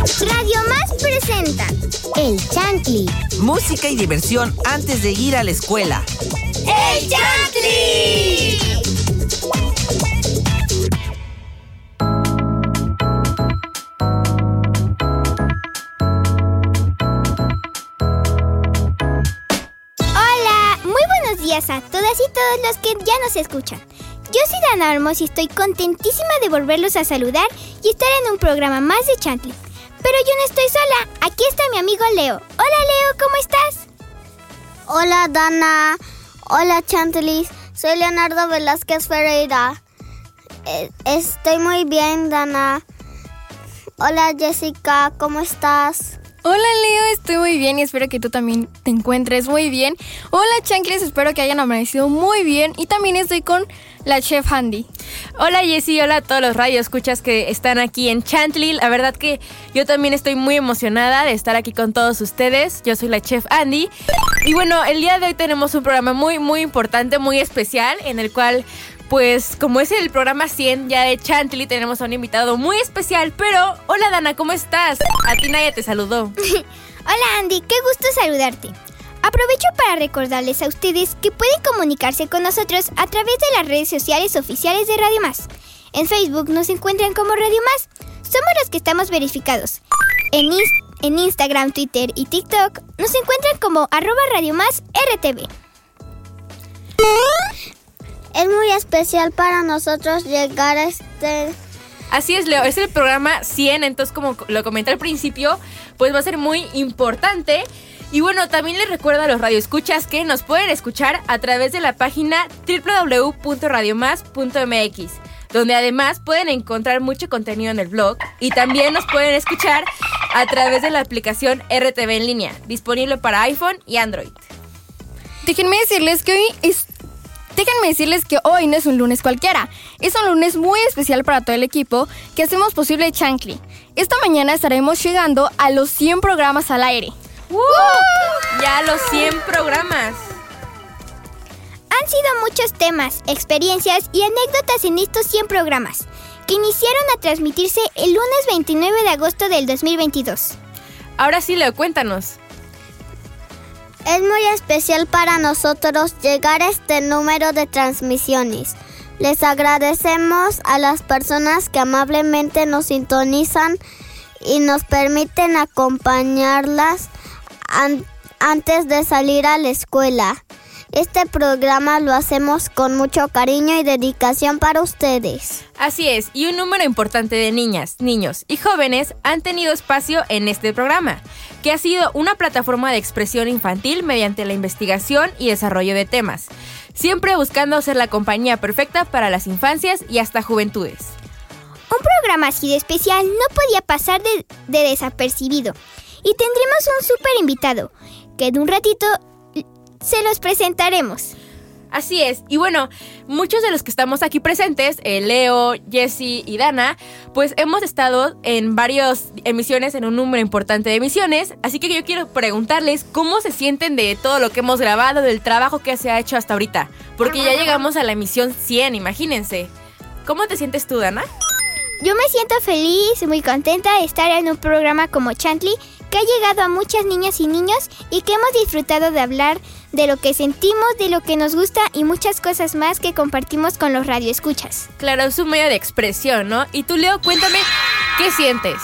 Radio 0.00 0.56
Más 0.66 0.94
presenta 0.94 1.66
El 2.16 2.38
Chantli. 2.48 3.04
Música 3.40 3.86
y 3.86 3.96
diversión 3.96 4.56
antes 4.64 5.02
de 5.02 5.12
ir 5.12 5.36
a 5.36 5.44
la 5.44 5.50
escuela. 5.50 6.02
¡El 6.64 7.06
Chantli! 7.10 8.58
Hola, 19.98 20.78
muy 20.82 20.94
buenos 20.94 21.44
días 21.44 21.68
a 21.68 21.82
todas 21.82 22.14
y 22.14 22.32
todos 22.32 22.66
los 22.66 22.78
que 22.78 23.04
ya 23.04 23.12
nos 23.22 23.36
escuchan. 23.36 23.78
Yo 24.32 24.40
soy 24.48 24.60
Dana 24.70 24.92
Armos 24.92 25.20
y 25.20 25.24
estoy 25.24 25.48
contentísima 25.48 26.30
de 26.40 26.48
volverlos 26.48 26.96
a 26.96 27.04
saludar 27.04 27.46
y 27.84 27.90
estar 27.90 28.08
en 28.24 28.32
un 28.32 28.38
programa 28.38 28.80
más 28.80 29.06
de 29.06 29.16
Chantley. 29.16 29.69
Pero 30.02 30.18
yo 30.26 30.32
no 30.38 30.44
estoy 30.44 30.68
sola, 30.68 31.08
aquí 31.20 31.44
está 31.48 31.62
mi 31.72 31.78
amigo 31.78 32.04
Leo. 32.14 32.36
Hola 32.36 32.78
Leo, 32.90 33.18
¿cómo 33.18 33.36
estás? 33.36 33.86
Hola 34.86 35.26
Dana, 35.28 35.96
hola 36.48 36.82
Chantley, 36.82 37.48
soy 37.74 37.96
Leonardo 37.98 38.48
Velázquez 38.48 39.08
Ferreira. 39.08 39.82
Eh, 40.66 40.90
estoy 41.04 41.58
muy 41.58 41.84
bien, 41.84 42.30
Dana. 42.30 42.82
Hola 43.98 44.32
Jessica, 44.38 45.12
¿cómo 45.18 45.40
estás? 45.40 46.19
Hola 46.42 46.56
Leo, 46.56 47.02
estoy 47.12 47.36
muy 47.36 47.58
bien 47.58 47.78
y 47.78 47.82
espero 47.82 48.08
que 48.08 48.18
tú 48.18 48.30
también 48.30 48.66
te 48.82 48.90
encuentres 48.90 49.46
muy 49.46 49.68
bien. 49.68 49.94
Hola 50.30 50.44
Chancles, 50.62 51.02
espero 51.02 51.34
que 51.34 51.42
hayan 51.42 51.60
amanecido 51.60 52.08
muy 52.08 52.44
bien 52.44 52.72
y 52.78 52.86
también 52.86 53.16
estoy 53.16 53.42
con 53.42 53.66
la 54.06 54.22
chef 54.22 54.50
Handy. 54.50 54.86
Hola 55.38 55.60
Jessie, 55.60 56.00
hola 56.00 56.16
a 56.16 56.22
todos 56.22 56.40
los 56.40 56.56
escuchas 56.56 57.20
que 57.20 57.50
están 57.50 57.78
aquí 57.78 58.08
en 58.08 58.22
Chantley. 58.22 58.72
La 58.72 58.88
verdad 58.88 59.14
que 59.14 59.38
yo 59.74 59.84
también 59.84 60.14
estoy 60.14 60.34
muy 60.34 60.56
emocionada 60.56 61.24
de 61.24 61.32
estar 61.32 61.56
aquí 61.56 61.72
con 61.72 61.92
todos 61.92 62.22
ustedes. 62.22 62.80
Yo 62.84 62.96
soy 62.96 63.08
la 63.08 63.20
chef 63.20 63.44
Andy. 63.50 63.90
Y 64.46 64.54
bueno, 64.54 64.82
el 64.84 65.02
día 65.02 65.18
de 65.18 65.26
hoy 65.26 65.34
tenemos 65.34 65.74
un 65.74 65.82
programa 65.82 66.14
muy, 66.14 66.38
muy 66.38 66.62
importante, 66.62 67.18
muy 67.18 67.38
especial, 67.38 67.98
en 68.06 68.18
el 68.18 68.32
cual 68.32 68.64
pues 69.10 69.56
como 69.60 69.80
es 69.80 69.90
el 69.90 70.08
programa 70.08 70.46
100 70.46 70.88
ya 70.88 71.02
de 71.02 71.18
Chantilly, 71.18 71.66
tenemos 71.66 72.00
a 72.00 72.04
un 72.04 72.12
invitado 72.12 72.56
muy 72.56 72.78
especial. 72.78 73.32
Pero, 73.36 73.74
hola 73.88 74.08
Dana, 74.08 74.36
¿cómo 74.36 74.52
estás? 74.52 75.00
A 75.26 75.34
ti 75.34 75.50
nadie 75.50 75.72
te 75.72 75.82
saludó. 75.82 76.32
hola 77.00 77.38
Andy, 77.40 77.60
qué 77.60 77.74
gusto 77.82 78.06
saludarte. 78.14 78.68
Aprovecho 79.22 79.66
para 79.76 79.96
recordarles 79.96 80.62
a 80.62 80.68
ustedes 80.68 81.16
que 81.20 81.32
pueden 81.32 81.60
comunicarse 81.62 82.28
con 82.28 82.44
nosotros 82.44 82.90
a 82.96 83.06
través 83.08 83.34
de 83.36 83.58
las 83.58 83.66
redes 83.66 83.88
sociales 83.88 84.36
oficiales 84.36 84.86
de 84.86 84.96
Radio 84.96 85.20
Más. 85.20 85.48
En 85.92 86.06
Facebook 86.06 86.48
nos 86.48 86.68
encuentran 86.68 87.12
como 87.12 87.34
Radio 87.34 87.60
Más. 87.74 87.88
Somos 88.22 88.50
los 88.60 88.70
que 88.70 88.78
estamos 88.78 89.10
verificados. 89.10 89.82
En, 90.30 90.50
en 91.02 91.18
Instagram, 91.18 91.72
Twitter 91.72 92.12
y 92.14 92.26
TikTok 92.26 92.80
nos 92.96 93.12
encuentran 93.12 93.58
como 93.60 93.88
arroba 93.90 94.20
Radio 94.32 94.54
Más 94.54 94.84
RTV. 94.94 95.48
Es 98.34 98.46
muy 98.46 98.70
especial 98.70 99.32
para 99.32 99.62
nosotros 99.62 100.24
llegar 100.24 100.76
a 100.76 100.84
este... 100.84 101.48
Así 102.10 102.34
es, 102.34 102.46
Leo, 102.46 102.64
es 102.64 102.76
el 102.76 102.88
programa 102.88 103.44
100, 103.44 103.84
entonces 103.84 104.12
como 104.12 104.36
lo 104.48 104.64
comenté 104.64 104.90
al 104.90 104.98
principio, 104.98 105.60
pues 105.96 106.12
va 106.12 106.18
a 106.18 106.22
ser 106.22 106.38
muy 106.38 106.66
importante. 106.74 107.62
Y 108.12 108.20
bueno, 108.20 108.48
también 108.48 108.76
les 108.76 108.88
recuerdo 108.88 109.22
a 109.22 109.28
los 109.28 109.40
radioescuchas 109.40 110.08
que 110.08 110.24
nos 110.24 110.42
pueden 110.42 110.70
escuchar 110.70 111.20
a 111.28 111.38
través 111.38 111.70
de 111.70 111.78
la 111.80 111.94
página 111.94 112.48
www.radiomas.mx, 112.66 115.12
donde 115.52 115.76
además 115.76 116.18
pueden 116.18 116.48
encontrar 116.48 117.00
mucho 117.00 117.28
contenido 117.28 117.70
en 117.70 117.78
el 117.78 117.86
blog 117.86 118.18
y 118.40 118.50
también 118.50 118.92
nos 118.92 119.06
pueden 119.06 119.36
escuchar 119.36 119.84
a 120.34 120.46
través 120.46 120.82
de 120.82 120.90
la 120.90 120.98
aplicación 121.00 121.62
RTV 121.70 122.10
en 122.10 122.26
línea, 122.26 122.52
disponible 122.66 123.18
para 123.18 123.42
iPhone 123.42 123.78
y 123.86 123.98
Android. 123.98 124.30
Déjenme 125.46 125.78
decirles 125.78 126.24
que 126.24 126.32
hoy 126.32 126.42
es 126.62 126.86
Déjenme 127.60 127.88
decirles 127.88 128.24
que 128.24 128.38
hoy 128.42 128.66
no 128.68 128.78
es 128.78 128.86
un 128.86 128.96
lunes 128.96 129.20
cualquiera, 129.20 129.68
es 129.98 130.14
un 130.14 130.30
lunes 130.30 130.56
muy 130.56 130.80
especial 130.88 131.24
para 131.24 131.42
todo 131.42 131.54
el 131.54 131.62
equipo 131.62 132.08
que 132.34 132.42
hacemos 132.42 132.72
posible 132.72 133.12
Chancli. 133.12 133.60
Esta 133.96 134.16
mañana 134.22 134.54
estaremos 134.54 135.02
llegando 135.02 135.50
a 135.58 135.68
los 135.68 135.90
100 135.90 136.22
programas 136.22 136.70
al 136.70 136.82
aire. 136.82 137.08
Ya 138.62 138.80
los 138.80 138.98
100 139.10 139.42
programas. 139.42 140.14
Han 141.90 142.08
sido 142.08 142.40
muchos 142.48 142.72
temas, 142.72 143.22
experiencias 143.26 144.08
y 144.14 144.22
anécdotas 144.22 144.82
en 144.86 144.98
estos 144.98 145.26
100 145.26 145.46
programas, 145.46 146.06
que 146.46 146.54
iniciaron 146.54 147.02
a 147.14 147.20
transmitirse 147.20 147.82
el 147.94 148.14
lunes 148.14 148.46
29 148.48 149.02
de 149.02 149.08
agosto 149.10 149.50
del 149.50 149.66
2022. 149.66 150.52
Ahora 151.18 151.42
sí, 151.42 151.56
Leo, 151.56 151.74
cuéntanos. 151.74 152.39
Es 154.06 154.20
muy 154.20 154.44
especial 154.54 155.06
para 155.06 155.38
nosotros 155.38 156.14
llegar 156.22 156.62
a 156.62 156.68
este 156.68 157.00
número 157.00 157.52
de 157.52 157.66
transmisiones. 157.66 158.74
Les 159.18 159.42
agradecemos 159.42 160.60
a 160.64 160.78
las 160.78 161.02
personas 161.02 161.68
que 161.68 161.78
amablemente 161.78 162.64
nos 162.66 162.86
sintonizan 162.86 163.78
y 164.40 164.60
nos 164.60 164.84
permiten 164.84 165.56
acompañarlas 165.56 167.08
antes 168.38 168.88
de 168.88 169.04
salir 169.04 169.46
a 169.46 169.58
la 169.58 169.68
escuela. 169.68 170.42
Este 170.92 171.24
programa 171.26 172.00
lo 172.00 172.12
hacemos 172.12 172.68
con 172.68 172.96
mucho 172.96 173.28
cariño 173.28 173.78
y 173.78 173.84
dedicación 173.84 174.58
para 174.58 174.82
ustedes. 174.82 175.64
Así 175.78 176.08
es, 176.08 176.30
y 176.32 176.46
un 176.46 176.56
número 176.56 176.82
importante 176.82 177.36
de 177.36 177.52
niñas, 177.52 177.96
niños 178.00 178.44
y 178.48 178.56
jóvenes 178.56 179.14
han 179.22 179.40
tenido 179.40 179.72
espacio 179.72 180.24
en 180.28 180.48
este 180.48 180.72
programa, 180.72 181.22
que 181.62 181.72
ha 181.72 181.78
sido 181.78 182.10
una 182.14 182.34
plataforma 182.34 182.90
de 182.90 182.98
expresión 182.98 183.48
infantil 183.48 184.02
mediante 184.02 184.44
la 184.44 184.52
investigación 184.52 185.30
y 185.38 185.48
desarrollo 185.48 185.94
de 185.94 186.06
temas, 186.06 186.46
siempre 186.94 187.36
buscando 187.36 187.80
ser 187.82 187.96
la 187.96 188.08
compañía 188.08 188.56
perfecta 188.56 189.04
para 189.04 189.30
las 189.30 189.46
infancias 189.46 190.04
y 190.08 190.18
hasta 190.18 190.42
juventudes. 190.42 190.98
Un 191.90 192.04
programa 192.04 192.48
así 192.48 192.70
de 192.70 192.76
especial 192.76 193.26
no 193.26 193.54
podía 193.54 193.80
pasar 193.80 194.22
de, 194.22 194.46
de 194.68 194.88
desapercibido, 194.90 195.74
y 196.22 196.34
tendremos 196.34 196.88
un 196.98 197.06
súper 197.06 197.32
invitado, 197.40 197.92
que 198.36 198.52
de 198.52 198.60
un 198.60 198.68
ratito 198.68 199.06
se 200.00 200.22
los 200.22 200.38
presentaremos. 200.38 201.36
Así 201.90 202.22
es. 202.22 202.44
Y 202.48 202.56
bueno, 202.56 202.88
muchos 203.26 203.62
de 203.62 203.70
los 203.70 203.82
que 203.82 203.90
estamos 203.90 204.22
aquí 204.22 204.40
presentes, 204.40 204.98
eh, 205.04 205.20
Leo, 205.20 205.74
Jesse 205.90 206.20
y 206.46 206.56
Dana, 206.56 206.96
pues 207.34 207.54
hemos 207.56 207.82
estado 207.82 208.38
en 208.42 208.76
varias 208.76 209.32
emisiones, 209.44 209.94
en 209.94 210.04
un 210.04 210.16
número 210.16 210.40
importante 210.40 210.90
de 210.90 210.96
emisiones. 210.96 211.54
Así 211.62 211.78
que 211.78 211.92
yo 211.92 212.04
quiero 212.04 212.28
preguntarles 212.28 213.04
cómo 213.04 213.40
se 213.40 213.52
sienten 213.52 213.96
de 213.96 214.16
todo 214.20 214.38
lo 214.38 214.50
que 214.50 214.60
hemos 214.60 214.80
grabado, 214.80 215.22
del 215.22 215.40
trabajo 215.40 215.80
que 215.80 215.96
se 215.96 216.10
ha 216.10 216.18
hecho 216.18 216.36
hasta 216.36 216.54
ahorita. 216.54 216.90
Porque 217.16 217.42
ya 217.42 217.54
llegamos 217.54 217.96
a 217.96 218.04
la 218.04 218.12
emisión 218.12 218.54
100, 218.54 218.94
imagínense. 218.94 219.68
¿Cómo 220.26 220.46
te 220.46 220.56
sientes 220.56 220.86
tú, 220.86 220.98
Dana? 220.98 221.24
Yo 222.02 222.14
me 222.14 222.22
siento 222.30 222.54
feliz, 222.62 223.26
muy 223.26 223.42
contenta 223.42 223.98
de 223.98 224.04
estar 224.06 224.30
en 224.30 224.48
un 224.48 224.56
programa 224.56 225.08
como 225.08 225.32
Chantley 225.34 225.74
que 226.10 226.18
ha 226.18 226.22
llegado 226.22 226.62
a 226.62 226.68
muchas 226.68 227.04
niñas 227.04 227.40
y 227.40 227.46
niños 227.46 227.88
y 228.10 228.22
que 228.22 228.32
hemos 228.32 228.52
disfrutado 228.52 229.10
de 229.10 229.20
hablar 229.20 229.60
de 229.92 230.06
lo 230.06 230.16
que 230.16 230.34
sentimos, 230.34 230.98
de 230.98 231.08
lo 231.08 231.20
que 231.20 231.36
nos 231.36 231.54
gusta 231.54 231.80
y 231.92 232.04
muchas 232.04 232.40
cosas 232.40 232.74
más 232.74 233.00
que 233.00 233.14
compartimos 233.14 233.78
con 233.78 233.92
los 233.92 234.06
radioescuchas. 234.06 234.88
Claro, 234.98 235.22
es 235.22 235.38
un 235.38 235.50
medio 235.50 235.68
de 235.68 235.74
expresión, 235.74 236.48
¿no? 236.48 236.66
Y 236.72 236.84
tú, 236.84 236.96
Leo, 236.96 237.20
cuéntame, 237.20 237.58
¿qué 238.18 238.30
sientes? 238.30 238.76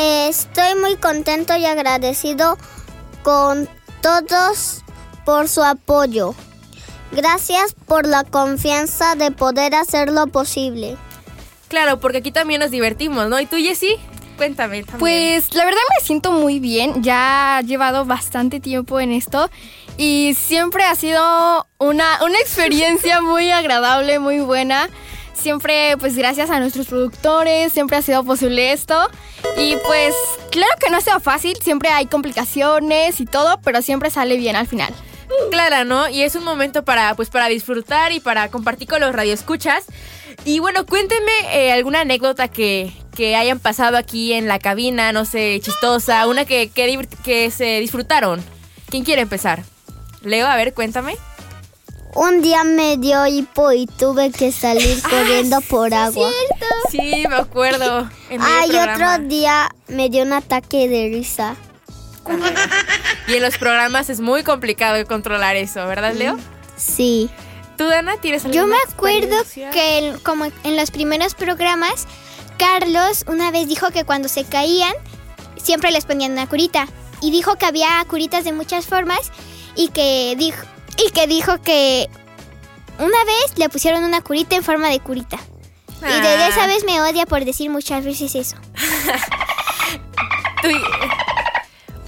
estoy 0.00 0.76
muy 0.80 0.94
contento 0.96 1.56
y 1.56 1.66
agradecido 1.66 2.56
con 3.24 3.68
todos 4.00 4.84
por 5.24 5.48
su 5.48 5.62
apoyo. 5.62 6.34
Gracias 7.10 7.74
por 7.86 8.06
la 8.06 8.22
confianza 8.22 9.16
de 9.16 9.30
poder 9.30 9.74
hacerlo 9.74 10.28
posible. 10.28 10.96
Claro, 11.68 12.00
porque 12.00 12.18
aquí 12.18 12.30
también 12.30 12.60
nos 12.60 12.70
divertimos, 12.70 13.28
¿no? 13.28 13.40
¿Y 13.40 13.46
tú, 13.46 13.56
Jessie? 13.56 13.98
Cuéntame 14.38 14.84
también. 14.84 14.98
Pues 15.00 15.52
la 15.54 15.64
verdad 15.64 15.80
me 15.98 16.06
siento 16.06 16.32
muy 16.32 16.60
bien. 16.60 17.02
Ya 17.02 17.60
he 17.60 17.66
llevado 17.66 18.06
bastante 18.06 18.60
tiempo 18.60 19.00
en 19.00 19.12
esto. 19.12 19.50
Y 19.98 20.34
siempre 20.38 20.84
ha 20.84 20.94
sido 20.94 21.66
una, 21.78 22.24
una 22.24 22.38
experiencia 22.38 23.20
muy 23.20 23.50
agradable, 23.50 24.20
muy 24.20 24.38
buena. 24.38 24.88
Siempre, 25.34 25.96
pues 25.98 26.16
gracias 26.16 26.50
a 26.50 26.58
nuestros 26.58 26.86
productores, 26.86 27.72
siempre 27.72 27.96
ha 27.96 28.02
sido 28.02 28.24
posible 28.24 28.72
esto. 28.72 29.10
Y 29.56 29.76
pues, 29.86 30.14
claro 30.50 30.72
que 30.80 30.90
no 30.90 31.00
sea 31.00 31.20
fácil, 31.20 31.56
siempre 31.62 31.90
hay 31.90 32.06
complicaciones 32.06 33.20
y 33.20 33.26
todo, 33.26 33.60
pero 33.62 33.82
siempre 33.82 34.10
sale 34.10 34.36
bien 34.36 34.56
al 34.56 34.66
final. 34.66 34.92
Clara, 35.50 35.84
¿no? 35.84 36.08
Y 36.08 36.22
es 36.22 36.34
un 36.34 36.44
momento 36.44 36.84
para, 36.84 37.14
pues, 37.14 37.28
para 37.30 37.48
disfrutar 37.48 38.12
y 38.12 38.20
para 38.20 38.48
compartir 38.48 38.88
con 38.88 39.00
los 39.00 39.12
radioescuchas. 39.12 39.84
Y 40.44 40.60
bueno, 40.60 40.86
cuéntenme 40.86 41.32
eh, 41.52 41.72
alguna 41.72 42.00
anécdota 42.00 42.48
que, 42.48 42.92
hayan 43.18 43.58
pasado 43.58 43.96
aquí 43.96 44.32
en 44.32 44.46
la 44.46 44.60
cabina, 44.60 45.12
no 45.12 45.24
sé, 45.24 45.58
chistosa, 45.60 46.26
una 46.28 46.44
que, 46.44 46.70
que, 46.70 47.50
se 47.50 47.80
disfrutaron. 47.80 48.42
¿Quién 48.88 49.04
quiere 49.04 49.22
empezar? 49.22 49.64
Leo, 50.22 50.46
a 50.46 50.56
ver, 50.56 50.72
cuéntame. 50.72 51.16
Un 52.14 52.40
día 52.40 52.64
me 52.64 52.96
dio 52.96 53.26
hipo 53.26 53.72
y 53.72 53.86
tuve 53.86 54.30
que 54.30 54.52
salir 54.52 54.98
ah, 55.04 55.08
corriendo 55.10 55.60
por 55.62 55.92
agua. 55.92 56.30
Sí, 56.90 57.24
me 57.28 57.36
acuerdo. 57.36 58.08
Ay, 58.40 58.70
otro 58.70 59.18
día 59.26 59.68
me 59.88 60.08
dio 60.08 60.22
un 60.22 60.32
ataque 60.32 60.88
de 60.88 61.10
risa. 61.12 61.56
Y 63.26 63.34
en 63.34 63.42
los 63.42 63.58
programas 63.58 64.10
es 64.10 64.20
muy 64.20 64.42
complicado 64.42 65.04
controlar 65.06 65.56
eso, 65.56 65.86
¿verdad, 65.86 66.14
Leo? 66.14 66.38
Sí. 66.76 67.30
¿Tú, 67.78 67.86
Dana, 67.86 68.16
tienes 68.20 68.42
Yo 68.42 68.48
alguna 68.62 68.66
me 68.76 68.92
acuerdo 68.92 69.36
que 69.72 69.98
el- 69.98 70.20
como 70.22 70.44
en 70.64 70.76
los 70.76 70.90
primeros 70.90 71.34
programas, 71.34 72.06
Carlos 72.58 73.24
una 73.28 73.50
vez 73.50 73.66
dijo 73.68 73.90
que 73.90 74.04
cuando 74.04 74.28
se 74.28 74.44
caían, 74.44 74.92
siempre 75.62 75.90
les 75.92 76.04
ponían 76.04 76.32
una 76.32 76.46
curita. 76.48 76.86
Y 77.20 77.30
dijo 77.30 77.56
que 77.56 77.66
había 77.66 78.04
curitas 78.08 78.44
de 78.44 78.52
muchas 78.52 78.86
formas 78.86 79.30
y 79.76 79.88
que 79.88 80.34
dijo, 80.36 80.62
y 80.96 81.10
que, 81.12 81.26
dijo 81.26 81.62
que 81.62 82.08
una 82.98 83.24
vez 83.24 83.56
le 83.56 83.68
pusieron 83.68 84.02
una 84.04 84.20
curita 84.22 84.56
en 84.56 84.64
forma 84.64 84.88
de 84.88 84.98
curita. 85.00 85.38
Y 86.00 86.04
desde 86.20 86.44
Ah. 86.44 86.48
esa 86.48 86.66
vez 86.66 86.84
me 86.84 87.00
odia 87.00 87.26
por 87.26 87.44
decir 87.44 87.70
muchas 87.70 88.04
veces 88.04 88.34
eso. 88.34 88.56
Tú 90.62 90.68
y- 90.68 90.82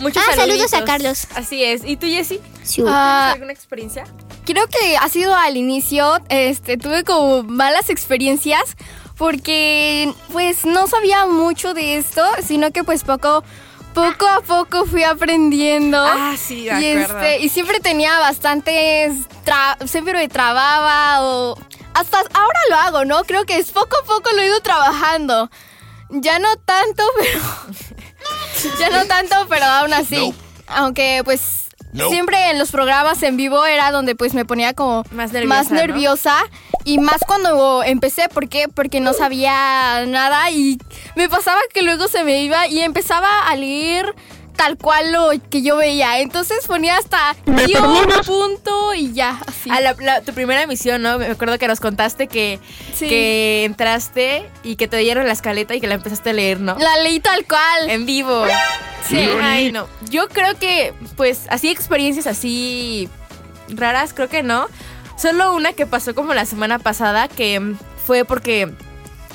Muchos 0.02 0.22
Ah, 0.30 0.34
saludos 0.34 0.72
a 0.74 0.84
Carlos. 0.84 1.26
Así 1.34 1.62
es. 1.62 1.84
¿Y 1.84 1.96
tú, 1.96 2.06
Jessy? 2.06 2.40
Sí. 2.62 2.82
Ah, 2.86 3.32
¿Tienes 3.32 3.34
alguna 3.34 3.52
experiencia? 3.52 4.04
Creo 4.44 4.66
que 4.66 4.96
ha 4.96 5.08
sido 5.08 5.34
al 5.34 5.56
inicio, 5.56 6.18
este, 6.28 6.76
tuve 6.76 7.04
como 7.04 7.42
malas 7.42 7.88
experiencias 7.90 8.76
porque 9.16 10.12
pues 10.32 10.64
no 10.64 10.86
sabía 10.86 11.26
mucho 11.26 11.74
de 11.74 11.96
esto, 11.96 12.24
sino 12.42 12.70
que 12.72 12.82
pues 12.82 13.04
poco, 13.04 13.44
poco 13.94 14.26
a 14.26 14.40
poco 14.40 14.86
fui 14.86 15.04
aprendiendo. 15.04 15.98
Ah, 16.02 16.34
sí, 16.38 16.64
de 16.64 16.80
y 16.80 16.92
acuerdo. 17.02 17.20
este, 17.20 17.38
y 17.44 17.48
siempre 17.50 17.80
tenía 17.80 18.18
bastantes, 18.18 19.12
tra- 19.44 19.76
siempre 19.86 20.14
me 20.14 20.28
trababa 20.28 21.22
o 21.22 21.58
hasta 21.92 22.18
ahora 22.18 22.58
lo 22.70 22.76
hago, 22.76 23.04
¿no? 23.04 23.22
Creo 23.24 23.44
que 23.44 23.58
es 23.58 23.70
poco 23.72 23.96
a 24.02 24.04
poco 24.06 24.30
lo 24.34 24.40
he 24.42 24.46
ido 24.46 24.60
trabajando. 24.62 25.50
Ya 26.08 26.38
no 26.38 26.56
tanto, 26.56 27.04
pero 27.18 27.40
ya 28.78 28.90
no 28.90 29.06
tanto, 29.06 29.34
pero 29.48 29.64
aún 29.66 29.92
así. 29.92 30.34
Aunque 30.66 31.22
pues 31.24 31.68
siempre 32.08 32.50
en 32.50 32.58
los 32.58 32.70
programas 32.70 33.22
en 33.22 33.36
vivo 33.36 33.64
era 33.66 33.90
donde 33.90 34.14
pues 34.14 34.34
me 34.34 34.44
ponía 34.44 34.74
como 34.74 35.04
Más 35.12 35.32
nerviosa, 35.32 35.54
más 35.56 35.70
¿no? 35.70 35.76
nerviosa 35.76 36.36
y 36.84 36.98
más 36.98 37.18
cuando 37.26 37.82
empecé, 37.82 38.28
¿por 38.28 38.48
qué? 38.48 38.68
Porque 38.68 39.00
no 39.00 39.12
sabía 39.12 40.04
nada 40.06 40.50
y 40.50 40.78
me 41.16 41.28
pasaba 41.28 41.60
que 41.72 41.82
luego 41.82 42.08
se 42.08 42.24
me 42.24 42.42
iba 42.42 42.66
y 42.68 42.80
empezaba 42.80 43.48
a 43.48 43.56
leer 43.56 44.14
tal 44.60 44.76
cual 44.76 45.10
lo 45.10 45.30
que 45.48 45.62
yo 45.62 45.76
veía. 45.78 46.20
Entonces 46.20 46.66
ponía 46.66 46.98
hasta 46.98 47.34
guion, 47.46 48.08
punto 48.26 48.92
y 48.94 49.12
ya, 49.14 49.40
así. 49.46 49.70
A 49.70 49.80
la- 49.80 49.96
la- 49.98 50.20
tu 50.20 50.34
primera 50.34 50.62
emisión, 50.62 51.00
¿no? 51.00 51.18
Me 51.18 51.26
acuerdo 51.28 51.58
que 51.58 51.66
nos 51.66 51.80
contaste 51.80 52.26
que, 52.26 52.58
Sí. 52.94 53.08
que 53.08 53.64
entraste 53.64 54.44
y 54.62 54.76
que 54.76 54.86
te 54.86 54.98
dieron 54.98 55.26
la 55.26 55.32
escaleta 55.32 55.74
y 55.74 55.80
que 55.80 55.86
la 55.86 55.94
empezaste 55.94 56.30
a 56.30 56.32
leer, 56.34 56.60
¿no? 56.60 56.76
La 56.78 56.98
leí 56.98 57.20
tal 57.20 57.46
cual. 57.46 57.88
En 57.88 58.04
vivo. 58.04 58.44
Sí. 59.08 59.18
Ay, 59.40 59.72
no. 59.72 59.86
Yo 60.10 60.28
creo 60.28 60.58
que, 60.58 60.92
pues, 61.16 61.46
así 61.48 61.70
experiencias 61.70 62.26
así 62.26 63.08
raras, 63.68 64.12
creo 64.12 64.28
que 64.28 64.42
no. 64.42 64.66
Solo 65.16 65.54
una 65.54 65.72
que 65.72 65.86
pasó 65.86 66.14
como 66.14 66.34
la 66.34 66.44
semana 66.44 66.78
pasada, 66.78 67.28
que 67.28 67.74
fue 68.06 68.26
porque 68.26 68.70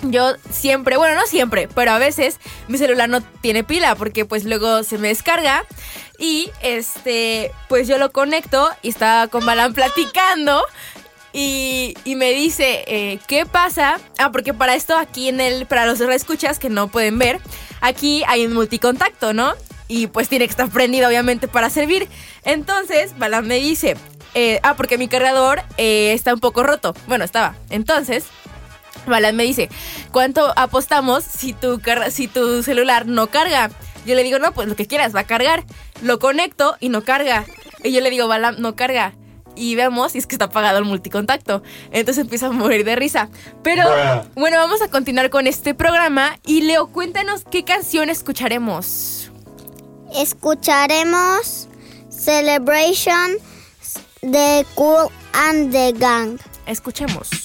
yo 0.03 0.35
siempre, 0.49 0.97
bueno, 0.97 1.15
no 1.15 1.25
siempre, 1.27 1.67
pero 1.73 1.91
a 1.91 1.97
veces 1.97 2.39
mi 2.67 2.77
celular 2.77 3.09
no 3.09 3.21
tiene 3.21 3.63
pila 3.63 3.95
porque 3.95 4.25
pues 4.25 4.43
luego 4.43 4.83
se 4.83 4.97
me 4.97 5.09
descarga 5.09 5.65
y 6.19 6.51
este, 6.61 7.51
pues 7.67 7.87
yo 7.87 7.97
lo 7.97 8.11
conecto 8.11 8.69
y 8.81 8.89
estaba 8.89 9.27
con 9.27 9.45
Balan 9.45 9.73
platicando 9.73 10.63
y, 11.33 11.95
y 12.05 12.15
me 12.15 12.31
dice, 12.31 12.85
eh, 12.87 13.19
¿qué 13.27 13.45
pasa? 13.45 13.99
Ah, 14.17 14.31
porque 14.31 14.53
para 14.53 14.73
esto 14.73 14.97
aquí 14.97 15.27
en 15.27 15.41
el, 15.41 15.65
para 15.65 15.85
los 15.85 15.99
escuchas 15.99 16.59
que 16.59 16.69
no 16.69 16.87
pueden 16.87 17.19
ver, 17.19 17.41
aquí 17.81 18.23
hay 18.27 18.45
un 18.45 18.53
multicontacto, 18.53 19.33
¿no? 19.33 19.53
Y 19.89 20.07
pues 20.07 20.29
tiene 20.29 20.45
que 20.45 20.51
estar 20.51 20.69
prendido 20.69 21.09
obviamente 21.09 21.49
para 21.49 21.69
servir. 21.69 22.07
Entonces, 22.45 23.17
Balan 23.17 23.47
me 23.47 23.55
dice, 23.55 23.97
eh, 24.33 24.59
ah, 24.63 24.75
porque 24.75 24.97
mi 24.97 25.09
cargador 25.09 25.61
eh, 25.77 26.13
está 26.13 26.33
un 26.33 26.39
poco 26.39 26.63
roto. 26.63 26.95
Bueno, 27.07 27.25
estaba. 27.25 27.55
Entonces, 27.69 28.25
Balan 29.05 29.35
me 29.35 29.43
dice, 29.43 29.69
¿cuánto 30.11 30.53
apostamos 30.57 31.23
si 31.23 31.53
tu, 31.53 31.79
car- 31.79 32.11
si 32.11 32.27
tu 32.27 32.63
celular 32.63 33.05
no 33.05 33.27
carga? 33.27 33.69
Yo 34.05 34.15
le 34.15 34.23
digo, 34.23 34.37
no, 34.39 34.53
pues 34.53 34.67
lo 34.67 34.75
que 34.75 34.85
quieras, 34.87 35.15
va 35.15 35.21
a 35.21 35.27
cargar. 35.27 35.63
Lo 36.01 36.19
conecto 36.19 36.75
y 36.79 36.89
no 36.89 37.03
carga. 37.03 37.45
Y 37.83 37.91
yo 37.91 38.01
le 38.01 38.09
digo, 38.09 38.27
Balan, 38.27 38.55
no 38.59 38.75
carga. 38.75 39.13
Y 39.55 39.75
vemos 39.75 40.11
si 40.11 40.17
es 40.17 40.27
que 40.27 40.35
está 40.35 40.45
apagado 40.45 40.77
el 40.79 40.85
multicontacto. 40.85 41.63
Entonces 41.91 42.23
empieza 42.23 42.47
a 42.47 42.51
morir 42.51 42.83
de 42.83 42.95
risa. 42.97 43.29
Pero 43.63 43.83
bueno, 44.35 44.57
vamos 44.57 44.81
a 44.81 44.89
continuar 44.89 45.29
con 45.29 45.47
este 45.47 45.73
programa. 45.73 46.37
Y 46.45 46.61
Leo, 46.63 46.87
cuéntanos 46.87 47.45
qué 47.49 47.63
canción 47.63 48.09
escucharemos. 48.09 49.31
Escucharemos 50.13 51.67
Celebration 52.09 53.37
de 54.21 54.65
Cool 54.75 55.07
and 55.33 55.71
the 55.71 55.93
Gang. 55.93 56.37
Escuchemos. 56.65 57.44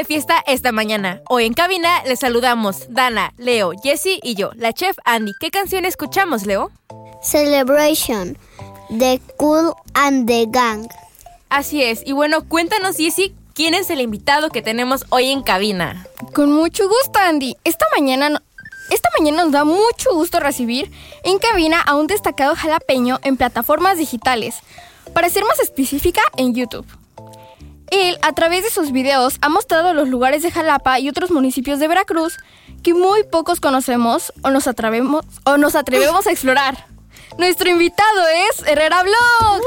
De 0.00 0.04
fiesta 0.06 0.42
esta 0.46 0.72
mañana. 0.72 1.20
Hoy 1.28 1.44
en 1.44 1.52
cabina 1.52 2.02
les 2.06 2.20
saludamos 2.20 2.86
Dana, 2.88 3.34
Leo, 3.36 3.72
Jessie 3.82 4.18
y 4.22 4.34
yo, 4.34 4.50
la 4.54 4.72
chef 4.72 4.96
Andy. 5.04 5.32
¿Qué 5.38 5.50
canción 5.50 5.84
escuchamos, 5.84 6.46
Leo? 6.46 6.70
Celebration 7.22 8.38
de 8.88 9.20
Cool 9.36 9.74
and 9.92 10.26
the 10.26 10.46
Gang. 10.48 10.88
Así 11.50 11.82
es. 11.82 12.00
Y 12.06 12.12
bueno, 12.12 12.48
cuéntanos, 12.48 12.96
Jessie, 12.96 13.34
¿quién 13.52 13.74
es 13.74 13.90
el 13.90 14.00
invitado 14.00 14.48
que 14.48 14.62
tenemos 14.62 15.04
hoy 15.10 15.28
en 15.30 15.42
cabina? 15.42 16.06
Con 16.34 16.50
mucho 16.50 16.88
gusto, 16.88 17.18
Andy. 17.18 17.58
Esta 17.64 17.84
mañana, 17.94 18.30
no- 18.30 18.40
esta 18.88 19.10
mañana 19.18 19.42
nos 19.44 19.52
da 19.52 19.64
mucho 19.64 20.14
gusto 20.14 20.40
recibir 20.40 20.90
en 21.24 21.38
cabina 21.38 21.78
a 21.82 21.94
un 21.94 22.06
destacado 22.06 22.56
jalapeño 22.56 23.18
en 23.22 23.36
plataformas 23.36 23.98
digitales. 23.98 24.54
Para 25.12 25.28
ser 25.28 25.44
más 25.44 25.60
específica, 25.60 26.22
en 26.38 26.54
YouTube. 26.54 26.86
Él, 27.90 28.18
a 28.22 28.32
través 28.32 28.62
de 28.62 28.70
sus 28.70 28.92
videos, 28.92 29.38
ha 29.40 29.48
mostrado 29.48 29.94
los 29.94 30.08
lugares 30.08 30.42
de 30.42 30.50
Jalapa 30.50 30.98
y 31.00 31.08
otros 31.08 31.30
municipios 31.30 31.78
de 31.78 31.88
Veracruz 31.88 32.36
que 32.82 32.94
muy 32.94 33.24
pocos 33.24 33.60
conocemos 33.60 34.32
o 34.42 34.50
nos 34.50 34.66
atrevemos, 34.66 35.24
o 35.44 35.56
nos 35.56 35.74
atrevemos 35.74 36.26
a 36.26 36.30
explorar. 36.30 36.86
Nuestro 37.38 37.70
invitado 37.70 38.20
es 38.50 38.66
Herrera 38.66 39.02
Vlogs. 39.02 39.66